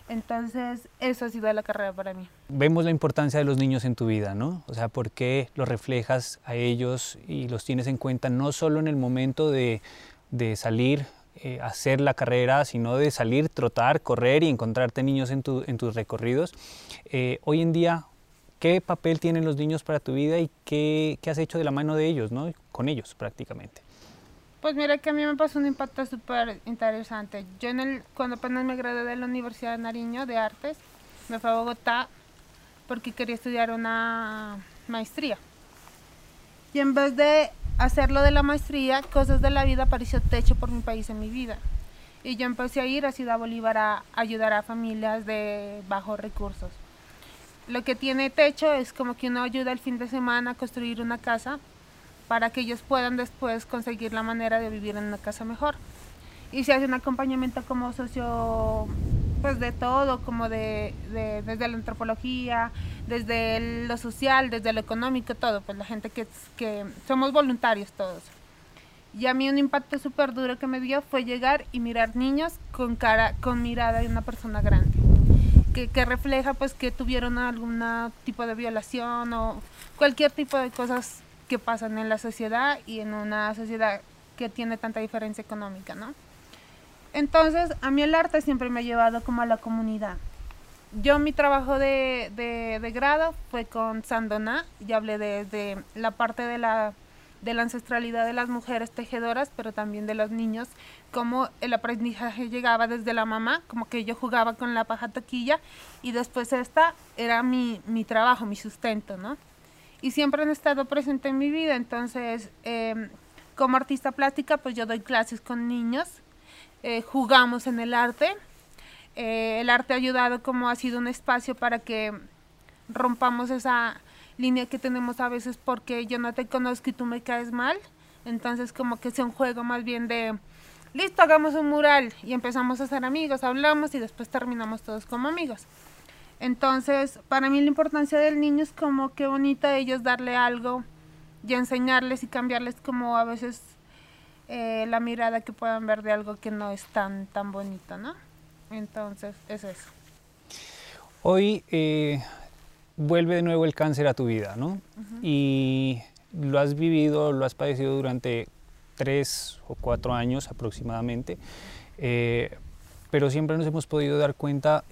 Entonces, 0.09 0.89
eso 0.99 1.25
ha 1.25 1.29
sido 1.29 1.51
la 1.53 1.63
carrera 1.63 1.93
para 1.93 2.13
mí. 2.13 2.29
Vemos 2.49 2.85
la 2.85 2.91
importancia 2.91 3.39
de 3.39 3.45
los 3.45 3.57
niños 3.57 3.85
en 3.85 3.95
tu 3.95 4.07
vida, 4.07 4.35
¿no? 4.35 4.63
O 4.67 4.75
sea, 4.75 4.89
¿por 4.89 5.11
qué 5.11 5.49
los 5.55 5.69
reflejas 5.69 6.41
a 6.45 6.55
ellos 6.55 7.19
y 7.29 7.49
los 7.49 7.65
tienes 7.65 7.87
en 7.87 7.97
cuenta 7.97 8.29
no 8.29 8.53
solo 8.53 8.81
en 8.81 8.89
el 8.89 8.97
momento 8.97 9.51
de 9.51 9.81
salir 10.57 11.07
eh, 11.37 11.61
hacer 11.61 12.01
la 12.01 12.15
carrera, 12.15 12.65
sino 12.65 12.97
de 12.97 13.11
salir, 13.11 13.49
trotar, 13.49 14.01
correr 14.01 14.43
y 14.43 14.49
encontrarte 14.49 15.03
niños 15.03 15.31
en, 15.31 15.43
tu, 15.43 15.65
en 15.67 15.79
tus 15.79 15.95
recorridos. 15.95 16.53
Eh, 17.07 17.39
hoy 17.45 17.63
en 17.63 17.73
día, 17.73 18.07
¿Qué 18.63 18.81
papel 18.81 19.19
tienen 19.19 19.45
los 19.45 19.57
niños 19.57 19.83
para 19.83 19.99
tu 19.99 20.15
vida 20.15 20.39
y 20.39 20.49
qué, 20.65 21.19
qué 21.21 21.31
has 21.31 21.39
hecho 21.39 21.59
de 21.59 21.65
la 21.65 21.73
mano 21.73 21.97
de 21.97 22.07
ellos, 22.07 22.31
¿no? 22.31 22.53
con 22.71 22.89
ellos 22.89 23.13
prácticamente? 23.17 23.83
Pues 24.61 24.77
mira 24.77 24.99
que 24.99 25.11
a 25.11 25.13
mí 25.13 25.27
me 25.27 25.35
pasó 25.35 25.59
un 25.59 25.67
impacto 25.67 26.07
súper 26.07 26.61
interesante. 26.65 27.45
Yo 27.59 27.71
en 27.71 27.81
el, 27.81 28.03
cuando 28.15 28.37
apenas 28.37 28.65
me 28.65 28.77
gradué 28.77 29.03
de 29.03 29.17
la 29.17 29.27
Universidad 29.27 29.73
de 29.73 29.79
Nariño 29.79 30.27
de 30.27 30.37
Artes, 30.37 30.77
me 31.29 31.41
fui 31.41 31.51
a 31.51 31.55
Bogotá 31.55 32.07
porque 32.87 33.11
quería 33.11 33.35
estudiar 33.35 33.73
una 33.73 34.65
maestría. 34.87 35.39
Y 36.73 36.79
en 36.79 36.95
vez 36.95 37.17
de 37.17 37.51
hacerlo 37.79 38.23
de 38.23 38.31
la 38.31 38.43
maestría, 38.43 39.03
cosas 39.03 39.41
de 39.41 39.51
la 39.51 39.65
vida 39.65 39.85
apareció 39.85 40.21
techo 40.21 40.55
por 40.55 40.71
mi 40.71 40.83
país 40.83 41.11
en 41.11 41.21
mi 41.21 41.29
vida. 41.29 41.59
Y 42.25 42.37
yo 42.37 42.47
empecé 42.47 42.81
a 42.81 42.87
ir 42.87 43.05
a 43.05 43.13
Ciudad 43.13 43.39
Bolívar 43.39 43.77
a 43.77 44.05
ayudar 44.15 44.53
a 44.53 44.63
familias 44.63 45.27
de 45.27 45.83
bajos 45.89 46.21
recursos. 46.21 46.71
Lo 47.69 47.83
que 47.83 47.95
tiene 47.95 48.31
techo 48.31 48.73
es 48.73 48.93
como 48.93 49.17
que 49.17 49.29
uno 49.29 49.43
ayuda 49.43 49.73
el 49.73 49.79
fin 49.79 49.99
de 49.99 50.09
semana 50.09 50.53
a 50.53 50.55
construir 50.55 51.01
una 51.01 51.19
casa 51.19 51.59
para 52.29 52.51
que 52.51 52.61
ellos 52.63 52.83
puedan 52.87 53.17
después 53.17 53.67
conseguir 53.67 54.13
la 54.13 54.23
manera 54.23 54.59
de 54.59 54.71
vivir 54.71 54.97
en 54.97 55.05
una 55.05 55.19
casa 55.19 55.45
mejor. 55.45 55.77
Y 56.51 56.65
se 56.65 56.73
hace 56.73 56.85
un 56.85 56.95
acompañamiento 56.95 57.63
como 57.63 57.93
socio, 57.93 58.87
pues 59.43 59.61
de 59.61 59.73
todo, 59.73 60.21
como 60.23 60.49
de, 60.49 60.95
desde 61.11 61.69
la 61.69 61.77
antropología, 61.77 62.71
desde 63.07 63.87
lo 63.87 63.97
social, 63.99 64.49
desde 64.49 64.73
lo 64.73 64.81
económico, 64.81 65.35
todo, 65.35 65.61
pues 65.61 65.77
la 65.77 65.85
gente 65.85 66.09
que, 66.09 66.27
que 66.57 66.87
somos 67.07 67.33
voluntarios 67.33 67.93
todos. 67.93 68.23
Y 69.19 69.27
a 69.27 69.35
mí 69.35 69.51
un 69.51 69.59
impacto 69.59 69.99
súper 69.99 70.33
duro 70.33 70.59
que 70.59 70.67
me 70.67 70.81
dio 70.81 71.03
fue 71.03 71.25
llegar 71.25 71.67
y 71.73 71.81
mirar 71.81 72.17
niños 72.17 72.55
con 72.71 72.97
cara, 72.97 73.35
con 73.43 73.61
mirada 73.61 74.01
de 74.01 74.07
una 74.07 74.23
persona 74.23 74.63
grande 74.63 75.03
que, 75.73 76.05
refleja 76.05 76.55
pues 76.55 76.75
que 76.75 76.91
tuvieron 76.91 77.39
algún 77.39 77.83
tipo 78.25 78.47
de 78.47 78.55
violación 78.55 79.33
o 79.33 79.61
cualquier 79.97 80.31
tipo 80.31 80.59
de 80.59 80.71
cosas 80.71 81.21
que 81.49 81.59
pasan 81.59 81.99
en 81.99 82.09
la 82.09 82.19
sociedad 82.19 82.79
y 82.87 83.01
en 83.01 83.15
una 83.15 83.55
sociedad 83.55 84.01
que 84.37 84.49
tiene 84.49 84.77
tanta 84.77 85.01
diferencia 85.01 85.43
económica, 85.43 85.95
¿no? 85.95 86.15
Entonces, 87.13 87.73
a 87.81 87.91
mí 87.91 88.03
el 88.03 88.15
arte 88.15 88.41
siempre 88.41 88.71
me 88.71 88.81
ha 88.81 88.83
llevado 88.83 89.23
como 89.23 89.43
a 89.43 89.47
la 89.47 89.59
comunidad. 89.59 90.17
Yo 91.03 91.19
mi 91.19 91.33
trabajo 91.33 91.79
de, 91.79 92.31
de, 92.37 92.91
grado 92.91 93.35
fue 93.51 93.65
con 93.65 94.05
Sandoná, 94.05 94.65
y 94.87 94.93
hablé 94.93 95.19
de 95.19 95.83
la 95.95 96.11
parte 96.11 96.43
de 96.43 96.59
la 96.59 96.93
de 97.43 97.55
la 97.55 97.63
ancestralidad 97.63 98.25
de 98.25 98.33
las 98.33 98.49
mujeres 98.49 98.91
tejedoras, 98.93 99.51
pero 99.55 99.73
también 99.73 100.07
de 100.07 100.15
los 100.15 100.31
niños, 100.31 100.69
como 101.11 101.49
el 101.61 101.75
aprendizaje 101.75 102.49
llegaba 102.49 102.87
desde 102.87 103.13
la 103.13 103.27
mamá, 103.27 103.63
como 103.67 103.89
que 103.89 104.05
yo 104.05 104.15
jugaba 104.15 104.55
con 104.55 104.75
la 104.75 104.85
paja 104.85 105.09
toquilla 105.09 105.59
y 106.03 106.13
después 106.13 106.53
esta 106.53 106.95
era 107.17 107.43
mi, 107.43 107.83
mi 107.87 108.05
trabajo, 108.05 108.47
mi 108.47 108.57
sustento, 108.57 109.17
¿no? 109.17 109.37
Y 110.01 110.13
siempre 110.13 110.43
han 110.43 110.51
estado 110.51 110.85
presentes 110.85 111.31
en 111.31 111.39
mi 111.39 111.51
vida, 111.51 111.75
entonces 111.75 112.51
em, 112.63 113.11
como 113.57 113.77
artista 113.77 114.13
plástica 114.13 114.57
pues 114.57 114.77
yo 114.77 114.87
doy 114.87 115.01
clases 115.01 115.41
con 115.41 115.67
niños, 115.67 116.22
eh, 116.83 117.03
jugamos 117.03 117.67
en 117.67 117.81
el 117.81 117.95
arte, 117.95 118.29
Eh, 119.15 119.61
el 119.61 119.69
arte 119.69 119.93
ha 119.93 119.97
ayudado 119.97 120.43
como 120.43 120.71
ha 120.71 120.75
sido 120.75 120.99
un 120.99 121.07
espacio 121.07 121.55
para 121.55 121.81
que 121.81 122.13
rompamos 122.89 123.51
esa 123.51 124.01
línea 124.39 124.65
que 124.65 124.79
tenemos 124.79 125.21
a 125.21 125.29
veces 125.29 125.59
porque 125.59 126.07
yo 126.07 126.19
no 126.19 126.33
te 126.33 126.47
conozco 126.47 126.89
y 126.89 126.93
tú 126.95 127.05
me 127.05 127.21
caes 127.21 127.53
mal. 127.53 127.77
Entonces 128.25 128.73
como 128.73 128.97
que 128.97 129.11
sea 129.11 129.27
un 129.27 129.33
juego 129.33 129.65
más 129.65 129.85
bien 129.85 130.09
de, 130.09 130.39
listo, 130.95 131.23
hagamos 131.23 131.55
un 131.55 131.69
mural 131.69 132.15
y 132.23 132.33
empezamos 132.33 132.81
a 132.81 132.87
ser 132.87 133.05
amigos, 133.05 133.45
hablamos 133.45 133.95
y 133.95 133.99
después 133.99 134.29
terminamos 134.31 134.81
todos 134.81 135.05
como 135.05 135.29
amigos. 135.29 135.67
Entonces, 136.41 137.21
para 137.29 137.51
mí 137.51 137.61
la 137.61 137.69
importancia 137.69 138.19
del 138.19 138.41
niño 138.41 138.63
es 138.65 138.73
como 138.73 139.11
que 139.15 139.27
bonito 139.27 139.67
a 139.67 139.77
ellos 139.77 140.03
darle 140.03 140.37
algo 140.37 140.85
y 141.47 141.55
enseñarles 141.55 142.23
y 142.23 142.29
cambiarles 142.29 142.81
como 142.81 143.17
a 143.17 143.25
veces 143.25 143.61
eh, 144.55 144.85
la 144.87 145.01
mirada 145.01 145.41
que 145.41 145.55
puedan 145.55 145.87
ver 145.87 146.03
de 146.03 146.13
algo 146.13 146.37
que 146.37 146.51
no 146.51 146.73
es 146.73 146.85
tan, 146.85 147.25
tan 147.25 147.53
bonito, 147.53 147.97
¿no? 147.97 148.13
Entonces, 148.71 149.35
es 149.49 149.65
eso. 149.65 149.89
Hoy 151.23 151.65
eh, 151.71 152.23
vuelve 152.99 153.37
de 153.37 153.41
nuevo 153.41 153.65
el 153.65 153.75
cáncer 153.75 154.07
a 154.07 154.13
tu 154.13 154.27
vida, 154.27 154.55
¿no? 154.57 154.79
Y 155.23 156.03
lo 156.39 156.59
has 156.59 156.75
vivido, 156.75 157.33
lo 157.33 157.47
has 157.47 157.55
padecido 157.55 157.97
durante 157.97 158.47
tres 158.95 159.59
o 159.69 159.75
cuatro 159.75 160.13
años 160.13 160.49
aproximadamente, 160.49 161.39
eh, 161.97 162.55
pero 163.11 163.31
siempre 163.31 163.57
nos 163.57 163.67
hemos 163.67 163.87
podido 163.87 164.19
dar 164.19 164.35
cuenta 164.35 164.85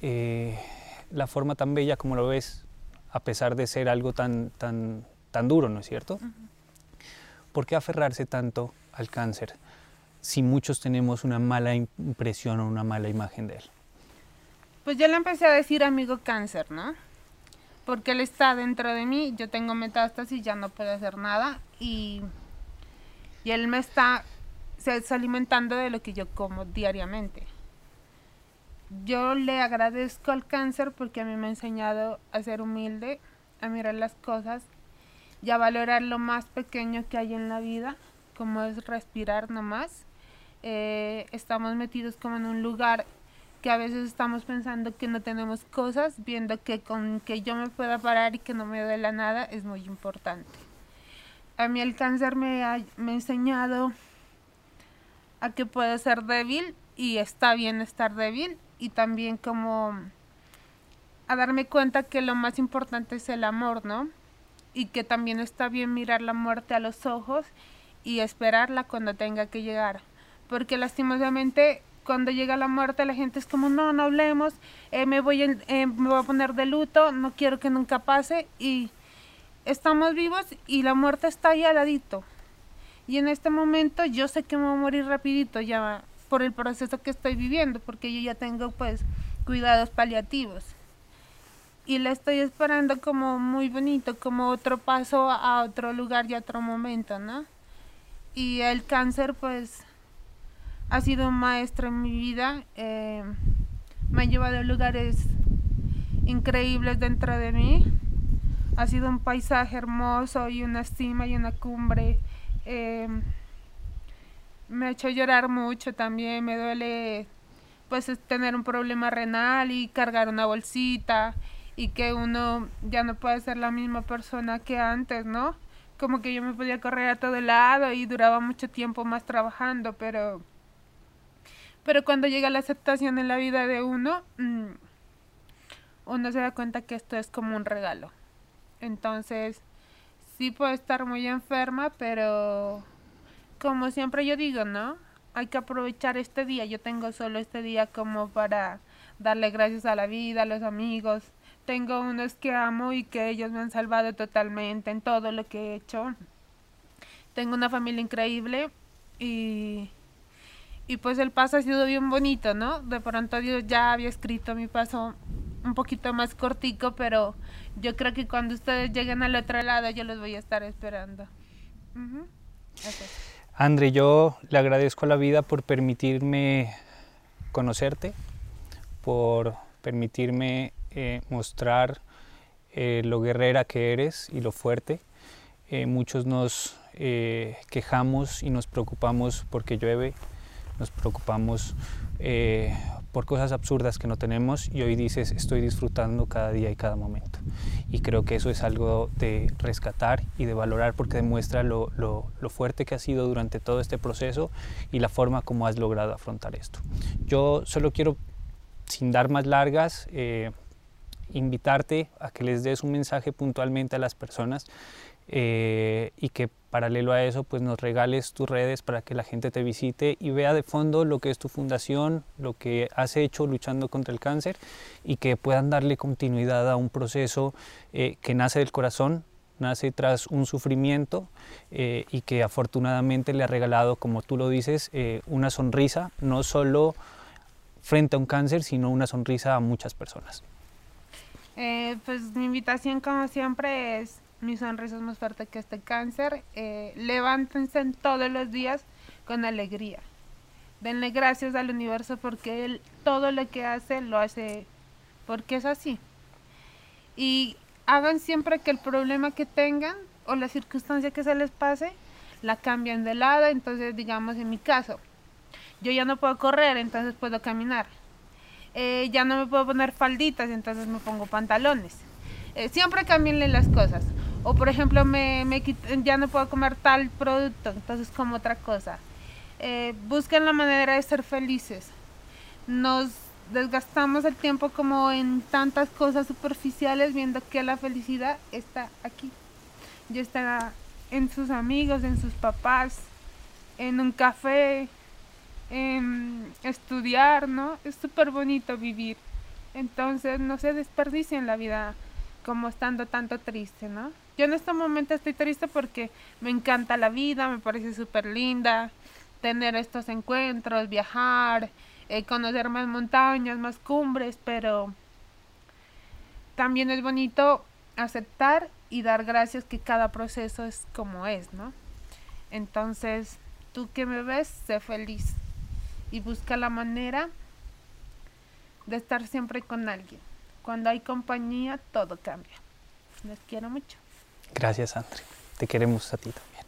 la 1.10 1.26
forma 1.26 1.54
tan 1.54 1.74
bella 1.74 1.98
como 1.98 2.16
lo 2.16 2.26
ves, 2.26 2.64
a 3.12 3.20
pesar 3.20 3.56
de 3.56 3.66
ser 3.66 3.90
algo 3.90 4.14
tan, 4.14 4.52
tan, 4.56 5.04
tan 5.30 5.48
duro, 5.48 5.68
¿no 5.68 5.80
es 5.80 5.86
cierto? 5.86 6.18
¿Por 7.52 7.66
qué 7.66 7.76
aferrarse 7.76 8.24
tanto 8.24 8.72
al 8.92 9.08
cáncer 9.10 9.54
si 10.20 10.42
muchos 10.42 10.80
tenemos 10.80 11.24
una 11.24 11.38
mala 11.38 11.74
impresión 11.74 12.60
o 12.60 12.66
una 12.66 12.84
mala 12.84 13.08
imagen 13.08 13.46
de 13.46 13.56
él? 13.56 13.64
Pues 14.84 14.96
yo 14.96 15.08
le 15.08 15.16
empecé 15.16 15.46
a 15.46 15.52
decir 15.52 15.84
amigo 15.84 16.18
cáncer, 16.22 16.70
¿no? 16.70 16.94
Porque 17.84 18.12
él 18.12 18.20
está 18.20 18.54
dentro 18.54 18.92
de 18.92 19.06
mí, 19.06 19.34
yo 19.36 19.48
tengo 19.48 19.74
metástasis, 19.74 20.42
ya 20.42 20.54
no 20.54 20.68
puedo 20.68 20.92
hacer 20.92 21.16
nada 21.16 21.60
y, 21.78 22.22
y 23.44 23.50
él 23.50 23.68
me 23.68 23.78
está, 23.78 24.24
se 24.78 25.02
alimentando 25.10 25.76
de 25.76 25.90
lo 25.90 26.02
que 26.02 26.12
yo 26.12 26.28
como 26.28 26.64
diariamente. 26.64 27.46
Yo 29.04 29.34
le 29.34 29.60
agradezco 29.60 30.32
al 30.32 30.44
cáncer 30.44 30.92
porque 30.92 31.20
a 31.20 31.24
mí 31.24 31.36
me 31.36 31.46
ha 31.46 31.50
enseñado 31.50 32.18
a 32.32 32.42
ser 32.42 32.60
humilde, 32.60 33.20
a 33.60 33.68
mirar 33.68 33.94
las 33.94 34.14
cosas 34.14 34.62
y 35.42 35.50
a 35.50 35.58
valorar 35.58 36.02
lo 36.02 36.18
más 36.18 36.46
pequeño 36.46 37.04
que 37.08 37.18
hay 37.18 37.34
en 37.34 37.48
la 37.48 37.60
vida, 37.60 37.96
como 38.40 38.62
es 38.62 38.86
respirar 38.86 39.50
nomás. 39.50 40.06
Eh, 40.62 41.26
estamos 41.30 41.74
metidos 41.74 42.16
como 42.16 42.36
en 42.36 42.46
un 42.46 42.62
lugar 42.62 43.04
que 43.60 43.70
a 43.70 43.76
veces 43.76 44.08
estamos 44.08 44.46
pensando 44.46 44.96
que 44.96 45.08
no 45.08 45.20
tenemos 45.20 45.62
cosas, 45.64 46.14
viendo 46.24 46.62
que 46.62 46.80
con 46.80 47.20
que 47.20 47.42
yo 47.42 47.54
me 47.54 47.68
pueda 47.68 47.98
parar 47.98 48.34
y 48.34 48.38
que 48.38 48.54
no 48.54 48.64
me 48.64 48.82
duela 48.82 49.12
nada 49.12 49.44
es 49.44 49.64
muy 49.64 49.84
importante. 49.84 50.48
A 51.58 51.68
mí 51.68 51.82
el 51.82 51.94
cáncer 51.94 52.34
me 52.34 52.64
ha, 52.64 52.82
me 52.96 53.10
ha 53.12 53.14
enseñado 53.16 53.92
a 55.42 55.50
que 55.50 55.66
puedo 55.66 55.98
ser 55.98 56.22
débil 56.22 56.74
y 56.96 57.18
está 57.18 57.54
bien 57.54 57.82
estar 57.82 58.14
débil 58.14 58.56
y 58.78 58.88
también 58.88 59.36
como 59.36 59.94
a 61.28 61.36
darme 61.36 61.66
cuenta 61.66 62.04
que 62.04 62.22
lo 62.22 62.34
más 62.34 62.58
importante 62.58 63.16
es 63.16 63.28
el 63.28 63.44
amor, 63.44 63.84
¿no? 63.84 64.08
y 64.74 64.86
que 64.86 65.04
también 65.04 65.40
está 65.40 65.68
bien 65.68 65.92
mirar 65.94 66.22
la 66.22 66.32
muerte 66.32 66.74
a 66.74 66.80
los 66.80 67.06
ojos 67.06 67.46
y 68.04 68.20
esperarla 68.20 68.84
cuando 68.84 69.14
tenga 69.14 69.46
que 69.46 69.62
llegar. 69.62 70.00
Porque 70.48 70.76
lastimosamente 70.76 71.82
cuando 72.04 72.30
llega 72.30 72.56
la 72.56 72.68
muerte 72.68 73.04
la 73.04 73.14
gente 73.14 73.38
es 73.38 73.46
como, 73.46 73.68
no, 73.68 73.92
no 73.92 74.04
hablemos, 74.04 74.54
eh, 74.90 75.06
me, 75.06 75.20
voy 75.20 75.42
eh, 75.42 75.86
me 75.86 76.08
voy 76.08 76.18
a 76.18 76.22
poner 76.22 76.54
de 76.54 76.66
luto, 76.66 77.12
no 77.12 77.32
quiero 77.32 77.60
que 77.60 77.70
nunca 77.70 78.00
pase 78.00 78.46
y 78.58 78.90
estamos 79.64 80.14
vivos 80.14 80.46
y 80.66 80.82
la 80.82 80.94
muerte 80.94 81.28
está 81.28 81.50
ahí 81.50 81.64
al 81.64 81.76
ladito. 81.76 82.24
Y 83.06 83.18
en 83.18 83.28
este 83.28 83.50
momento 83.50 84.04
yo 84.04 84.28
sé 84.28 84.42
que 84.42 84.56
me 84.56 84.64
voy 84.64 84.74
a 84.74 84.80
morir 84.80 85.06
rapidito 85.06 85.60
ya 85.60 86.02
por 86.28 86.42
el 86.42 86.52
proceso 86.52 87.02
que 87.02 87.10
estoy 87.10 87.34
viviendo, 87.34 87.80
porque 87.80 88.12
yo 88.12 88.20
ya 88.20 88.34
tengo 88.34 88.70
pues 88.70 89.02
cuidados 89.44 89.90
paliativos 89.90 90.64
y 91.86 91.98
la 91.98 92.12
estoy 92.12 92.38
esperando 92.38 93.00
como 93.00 93.38
muy 93.38 93.68
bonito, 93.68 94.16
como 94.16 94.50
otro 94.50 94.78
paso 94.78 95.30
a 95.30 95.62
otro 95.64 95.92
lugar 95.92 96.30
y 96.30 96.34
a 96.34 96.38
otro 96.38 96.60
momento, 96.60 97.18
¿no? 97.18 97.44
Y 98.40 98.62
el 98.62 98.86
cáncer 98.86 99.34
pues 99.34 99.84
ha 100.88 101.02
sido 101.02 101.30
maestro 101.30 101.88
en 101.88 102.00
mi 102.00 102.10
vida, 102.10 102.64
eh, 102.74 103.22
me 104.08 104.22
ha 104.22 104.24
llevado 104.24 104.56
a 104.56 104.62
lugares 104.62 105.26
increíbles 106.24 106.98
dentro 106.98 107.36
de 107.36 107.52
mí, 107.52 107.84
ha 108.78 108.86
sido 108.86 109.10
un 109.10 109.18
paisaje 109.18 109.76
hermoso 109.76 110.48
y 110.48 110.62
una 110.62 110.84
cima 110.84 111.26
y 111.26 111.36
una 111.36 111.52
cumbre. 111.52 112.18
Eh, 112.64 113.08
me 114.70 114.86
ha 114.86 114.90
hecho 114.90 115.10
llorar 115.10 115.50
mucho 115.50 115.92
también, 115.92 116.42
me 116.42 116.56
duele 116.56 117.26
pues 117.90 118.10
tener 118.26 118.56
un 118.56 118.64
problema 118.64 119.10
renal 119.10 119.70
y 119.70 119.88
cargar 119.88 120.30
una 120.30 120.46
bolsita 120.46 121.34
y 121.76 121.88
que 121.88 122.14
uno 122.14 122.68
ya 122.88 123.04
no 123.04 123.16
puede 123.16 123.38
ser 123.42 123.58
la 123.58 123.70
misma 123.70 124.00
persona 124.00 124.60
que 124.60 124.78
antes, 124.78 125.26
¿no? 125.26 125.56
Como 126.00 126.22
que 126.22 126.34
yo 126.34 126.42
me 126.42 126.54
podía 126.54 126.80
correr 126.80 127.10
a 127.10 127.16
todo 127.16 127.40
lado 127.40 127.92
y 127.92 128.06
duraba 128.06 128.40
mucho 128.40 128.68
tiempo 128.68 129.04
más 129.04 129.24
trabajando, 129.24 129.92
pero 129.92 130.42
pero 131.84 132.04
cuando 132.04 132.28
llega 132.28 132.50
la 132.50 132.58
aceptación 132.58 133.18
en 133.18 133.28
la 133.28 133.36
vida 133.36 133.66
de 133.66 133.82
uno, 133.82 134.22
mm, 134.38 134.68
uno 136.06 136.32
se 136.32 136.40
da 136.40 136.52
cuenta 136.52 136.82
que 136.82 136.94
esto 136.94 137.16
es 137.16 137.28
como 137.28 137.56
un 137.56 137.64
regalo. 137.64 138.10
Entonces, 138.80 139.60
sí 140.36 140.50
puedo 140.50 140.72
estar 140.72 141.04
muy 141.06 141.26
enferma, 141.26 141.90
pero 141.90 142.82
como 143.60 143.90
siempre 143.90 144.26
yo 144.26 144.36
digo, 144.36 144.64
¿no? 144.64 144.96
Hay 145.34 145.46
que 145.46 145.58
aprovechar 145.58 146.16
este 146.16 146.44
día. 146.44 146.64
Yo 146.64 146.80
tengo 146.80 147.12
solo 147.12 147.38
este 147.38 147.62
día 147.62 147.86
como 147.86 148.28
para 148.28 148.80
darle 149.18 149.50
gracias 149.50 149.86
a 149.86 149.94
la 149.94 150.06
vida, 150.06 150.42
a 150.42 150.46
los 150.46 150.62
amigos, 150.62 151.22
tengo 151.70 152.00
unos 152.00 152.34
que 152.34 152.52
amo 152.52 152.92
y 152.92 153.04
que 153.04 153.28
ellos 153.28 153.52
me 153.52 153.60
han 153.60 153.70
salvado 153.70 154.12
totalmente 154.12 154.90
en 154.90 155.00
todo 155.00 155.30
lo 155.30 155.46
que 155.46 155.58
he 155.58 155.74
hecho. 155.76 156.16
Tengo 157.32 157.54
una 157.54 157.70
familia 157.70 158.00
increíble 158.00 158.70
y, 159.20 159.88
y 160.88 160.96
pues 160.96 161.20
el 161.20 161.30
paso 161.30 161.58
ha 161.58 161.62
sido 161.62 161.86
bien 161.86 162.10
bonito, 162.10 162.54
¿no? 162.54 162.80
De 162.80 163.00
pronto 163.00 163.40
Dios 163.40 163.68
ya 163.68 163.92
había 163.92 164.08
escrito 164.08 164.56
mi 164.56 164.66
paso 164.66 165.14
un 165.62 165.74
poquito 165.74 166.12
más 166.12 166.34
cortico, 166.34 166.96
pero 166.96 167.36
yo 167.80 167.94
creo 167.94 168.14
que 168.14 168.26
cuando 168.26 168.52
ustedes 168.56 168.92
lleguen 168.92 169.22
al 169.22 169.36
otro 169.36 169.62
lado 169.62 169.90
yo 169.90 170.02
los 170.02 170.18
voy 170.18 170.34
a 170.34 170.40
estar 170.40 170.64
esperando. 170.64 171.28
Andre, 173.54 173.92
yo 173.92 174.38
le 174.48 174.58
agradezco 174.58 175.04
a 175.04 175.08
la 175.08 175.16
vida 175.16 175.42
por 175.42 175.62
permitirme 175.62 176.74
conocerte, 177.52 178.12
por 179.02 179.54
permitirme 179.80 180.72
eh, 180.90 181.20
mostrar 181.28 182.00
eh, 182.72 183.02
lo 183.04 183.20
guerrera 183.20 183.64
que 183.64 183.92
eres 183.92 184.28
y 184.32 184.40
lo 184.40 184.52
fuerte. 184.52 185.00
Eh, 185.68 185.86
muchos 185.86 186.26
nos 186.26 186.76
quejamos 187.70 188.42
y 188.42 188.50
nos 188.50 188.66
preocupamos 188.66 189.46
porque 189.48 189.78
llueve, 189.78 190.12
nos 190.78 190.90
preocupamos 190.90 191.74
por 193.12 193.24
cosas 193.24 193.52
absurdas 193.52 193.98
que 193.98 194.06
no 194.06 194.16
tenemos 194.16 194.68
y 194.68 194.82
hoy 194.82 194.94
dices 194.94 195.32
estoy 195.32 195.60
disfrutando 195.60 196.26
cada 196.26 196.52
día 196.52 196.70
y 196.70 196.76
cada 196.76 196.96
momento. 196.96 197.38
Y 197.90 198.00
creo 198.00 198.24
que 198.24 198.36
eso 198.36 198.50
es 198.50 198.62
algo 198.62 199.10
de 199.16 199.52
rescatar 199.58 200.22
y 200.38 200.44
de 200.44 200.54
valorar 200.54 200.94
porque 200.94 201.16
demuestra 201.16 201.62
lo, 201.62 201.90
lo, 201.96 202.26
lo 202.40 202.50
fuerte 202.50 202.84
que 202.84 202.94
has 202.94 203.02
sido 203.02 203.26
durante 203.26 203.58
todo 203.60 203.80
este 203.80 203.98
proceso 203.98 204.50
y 204.92 205.00
la 205.00 205.08
forma 205.08 205.42
como 205.42 205.66
has 205.66 205.78
logrado 205.78 206.12
afrontar 206.12 206.54
esto. 206.54 206.80
Yo 207.24 207.62
solo 207.64 207.90
quiero, 207.92 208.16
sin 208.90 209.12
dar 209.12 209.30
más 209.30 209.46
largas, 209.46 210.06
invitarte 211.32 212.10
a 212.18 212.30
que 212.30 212.44
les 212.44 212.62
des 212.62 212.82
un 212.82 212.92
mensaje 212.92 213.32
puntualmente 213.32 213.96
a 213.96 213.98
las 213.98 214.14
personas 214.14 214.66
eh, 215.32 216.10
y 216.16 216.30
que 216.30 216.48
paralelo 216.48 217.12
a 217.12 217.24
eso 217.24 217.44
pues 217.44 217.62
nos 217.62 217.80
regales 217.80 218.32
tus 218.32 218.48
redes 218.48 218.82
para 218.82 219.02
que 219.02 219.14
la 219.14 219.22
gente 219.22 219.50
te 219.50 219.62
visite 219.62 220.16
y 220.18 220.30
vea 220.30 220.54
de 220.54 220.62
fondo 220.62 221.04
lo 221.04 221.20
que 221.20 221.30
es 221.30 221.38
tu 221.38 221.48
fundación, 221.48 222.24
lo 222.38 222.54
que 222.54 222.88
has 222.94 223.16
hecho 223.16 223.46
luchando 223.46 223.88
contra 223.88 224.12
el 224.12 224.18
cáncer 224.18 224.56
y 225.04 225.16
que 225.16 225.36
puedan 225.36 225.70
darle 225.70 225.96
continuidad 225.96 226.68
a 226.68 226.76
un 226.76 226.88
proceso 226.88 227.54
eh, 227.92 228.16
que 228.20 228.34
nace 228.34 228.58
del 228.58 228.72
corazón, 228.72 229.24
nace 229.60 229.92
tras 229.92 230.26
un 230.26 230.46
sufrimiento 230.46 231.28
eh, 231.70 232.06
y 232.10 232.22
que 232.22 232.42
afortunadamente 232.42 233.32
le 233.32 233.44
ha 233.44 233.48
regalado, 233.48 233.96
como 233.96 234.22
tú 234.22 234.36
lo 234.36 234.48
dices, 234.48 234.90
una 235.26 235.50
sonrisa, 235.50 236.10
no 236.20 236.42
solo 236.42 236.94
frente 237.82 238.16
a 238.16 238.18
un 238.18 238.26
cáncer, 238.26 238.62
sino 238.62 238.90
una 238.90 239.06
sonrisa 239.06 239.54
a 239.54 239.60
muchas 239.60 239.94
personas. 239.94 240.42
Eh, 241.56 241.98
pues 242.04 242.34
mi 242.34 242.46
invitación 242.46 243.00
como 243.00 243.28
siempre 243.28 244.00
es 244.00 244.20
mi 244.40 244.56
sonrisa 244.56 244.96
es 244.96 245.02
más 245.02 245.18
fuerte 245.18 245.46
que 245.46 245.58
este 245.58 245.80
cáncer. 245.80 246.42
Eh, 246.54 246.92
levántense 246.96 247.84
todos 248.00 248.30
los 248.30 248.50
días 248.50 248.84
con 249.26 249.44
alegría. 249.44 249.98
Denle 250.80 251.10
gracias 251.10 251.54
al 251.54 251.70
universo 251.70 252.16
porque 252.16 252.64
él 252.64 252.80
todo 253.04 253.32
lo 253.32 253.48
que 253.48 253.64
hace 253.66 254.00
lo 254.00 254.18
hace 254.18 254.66
porque 255.26 255.56
es 255.56 255.66
así. 255.66 255.98
Y 257.16 257.56
hagan 257.86 258.18
siempre 258.18 258.60
que 258.60 258.70
el 258.70 258.78
problema 258.78 259.30
que 259.30 259.44
tengan 259.44 259.96
o 260.26 260.36
la 260.36 260.48
circunstancia 260.48 261.10
que 261.10 261.24
se 261.24 261.34
les 261.34 261.50
pase, 261.50 261.92
la 262.40 262.56
cambian 262.56 263.04
de 263.04 263.14
lado. 263.14 263.46
Entonces, 263.46 263.94
digamos, 263.94 264.36
en 264.36 264.48
mi 264.48 264.58
caso, 264.58 264.98
yo 265.80 265.92
ya 265.92 266.04
no 266.04 266.16
puedo 266.16 266.36
correr, 266.38 266.76
entonces 266.76 267.14
puedo 267.18 267.40
caminar. 267.40 267.86
Eh, 268.74 269.08
ya 269.12 269.24
no 269.24 269.36
me 269.36 269.46
puedo 269.46 269.66
poner 269.66 269.92
falditas, 269.92 270.50
entonces 270.50 270.86
me 270.86 270.98
pongo 270.98 271.26
pantalones. 271.26 271.96
Eh, 272.54 272.68
siempre 272.68 273.04
cambienle 273.04 273.48
las 273.48 273.68
cosas. 273.68 274.04
O 274.42 274.54
por 274.54 274.68
ejemplo, 274.68 275.04
me, 275.04 275.44
me 275.44 275.62
ya 276.02 276.16
no 276.16 276.28
puedo 276.28 276.48
comer 276.48 276.76
tal 276.76 277.08
producto, 277.10 277.70
entonces 277.70 278.08
como 278.14 278.36
otra 278.36 278.56
cosa. 278.56 278.98
Eh, 279.58 279.94
busquen 280.08 280.44
la 280.44 280.52
manera 280.52 280.94
de 280.94 281.02
ser 281.02 281.22
felices. 281.22 281.88
Nos 282.66 283.10
desgastamos 283.52 284.24
el 284.24 284.34
tiempo 284.34 284.70
como 284.70 285.10
en 285.10 285.42
tantas 285.50 285.88
cosas 285.90 286.26
superficiales 286.26 287.12
viendo 287.14 287.40
que 287.48 287.62
la 287.62 287.76
felicidad 287.76 288.38
está 288.52 288.88
aquí. 289.02 289.30
Ya 290.08 290.22
está 290.22 290.72
en 291.10 291.30
sus 291.30 291.50
amigos, 291.50 292.04
en 292.04 292.20
sus 292.20 292.32
papás, 292.32 292.98
en 293.76 294.00
un 294.00 294.12
café, 294.12 294.88
en 295.70 296.52
estudiar, 296.64 297.48
¿no? 297.48 297.78
Es 297.84 297.94
súper 297.94 298.30
bonito 298.30 298.76
vivir. 298.76 299.16
Entonces 299.72 300.40
no 300.40 300.58
se 300.58 300.72
desperdicien 300.72 301.46
la 301.46 301.56
vida 301.56 301.94
como 302.44 302.68
estando 302.68 303.06
tanto 303.06 303.38
triste, 303.38 303.88
¿no? 303.88 304.10
Yo 304.36 304.46
en 304.46 304.52
este 304.52 304.72
momento 304.72 305.14
estoy 305.14 305.32
triste 305.32 305.68
porque 305.68 306.10
me 306.40 306.50
encanta 306.50 306.96
la 306.96 307.08
vida, 307.08 307.48
me 307.48 307.58
parece 307.58 307.94
súper 307.94 308.26
linda 308.26 308.90
tener 309.40 309.76
estos 309.76 310.08
encuentros, 310.08 310.88
viajar, 310.88 311.70
eh, 312.08 312.24
conocer 312.24 312.68
más 312.68 312.86
montañas, 312.86 313.58
más 313.58 313.78
cumbres, 313.78 314.38
pero 314.44 314.92
también 316.56 316.90
es 316.90 317.02
bonito 317.02 317.64
aceptar 317.96 318.68
y 318.90 319.02
dar 319.02 319.24
gracias 319.24 319.64
que 319.64 319.78
cada 319.78 320.10
proceso 320.10 320.64
es 320.64 320.86
como 320.94 321.26
es, 321.26 321.52
¿no? 321.52 321.72
Entonces, 322.50 323.38
tú 323.72 323.88
que 323.94 324.04
me 324.04 324.22
ves, 324.22 324.48
sé 324.66 324.80
feliz 324.80 325.34
y 326.10 326.20
busca 326.20 326.56
la 326.56 326.70
manera 326.70 327.28
de 328.86 328.96
estar 328.96 329.26
siempre 329.26 329.62
con 329.62 329.88
alguien. 329.88 330.20
Cuando 330.62 330.90
hay 330.90 331.00
compañía, 331.00 331.78
todo 331.92 332.16
cambia. 332.16 332.56
Les 333.24 333.38
quiero 333.48 333.70
mucho. 333.70 333.96
Gracias, 334.54 334.96
André. 334.96 335.22
Te 335.58 335.66
queremos 335.66 336.12
a 336.12 336.16
ti 336.16 336.30
también. 336.30 336.59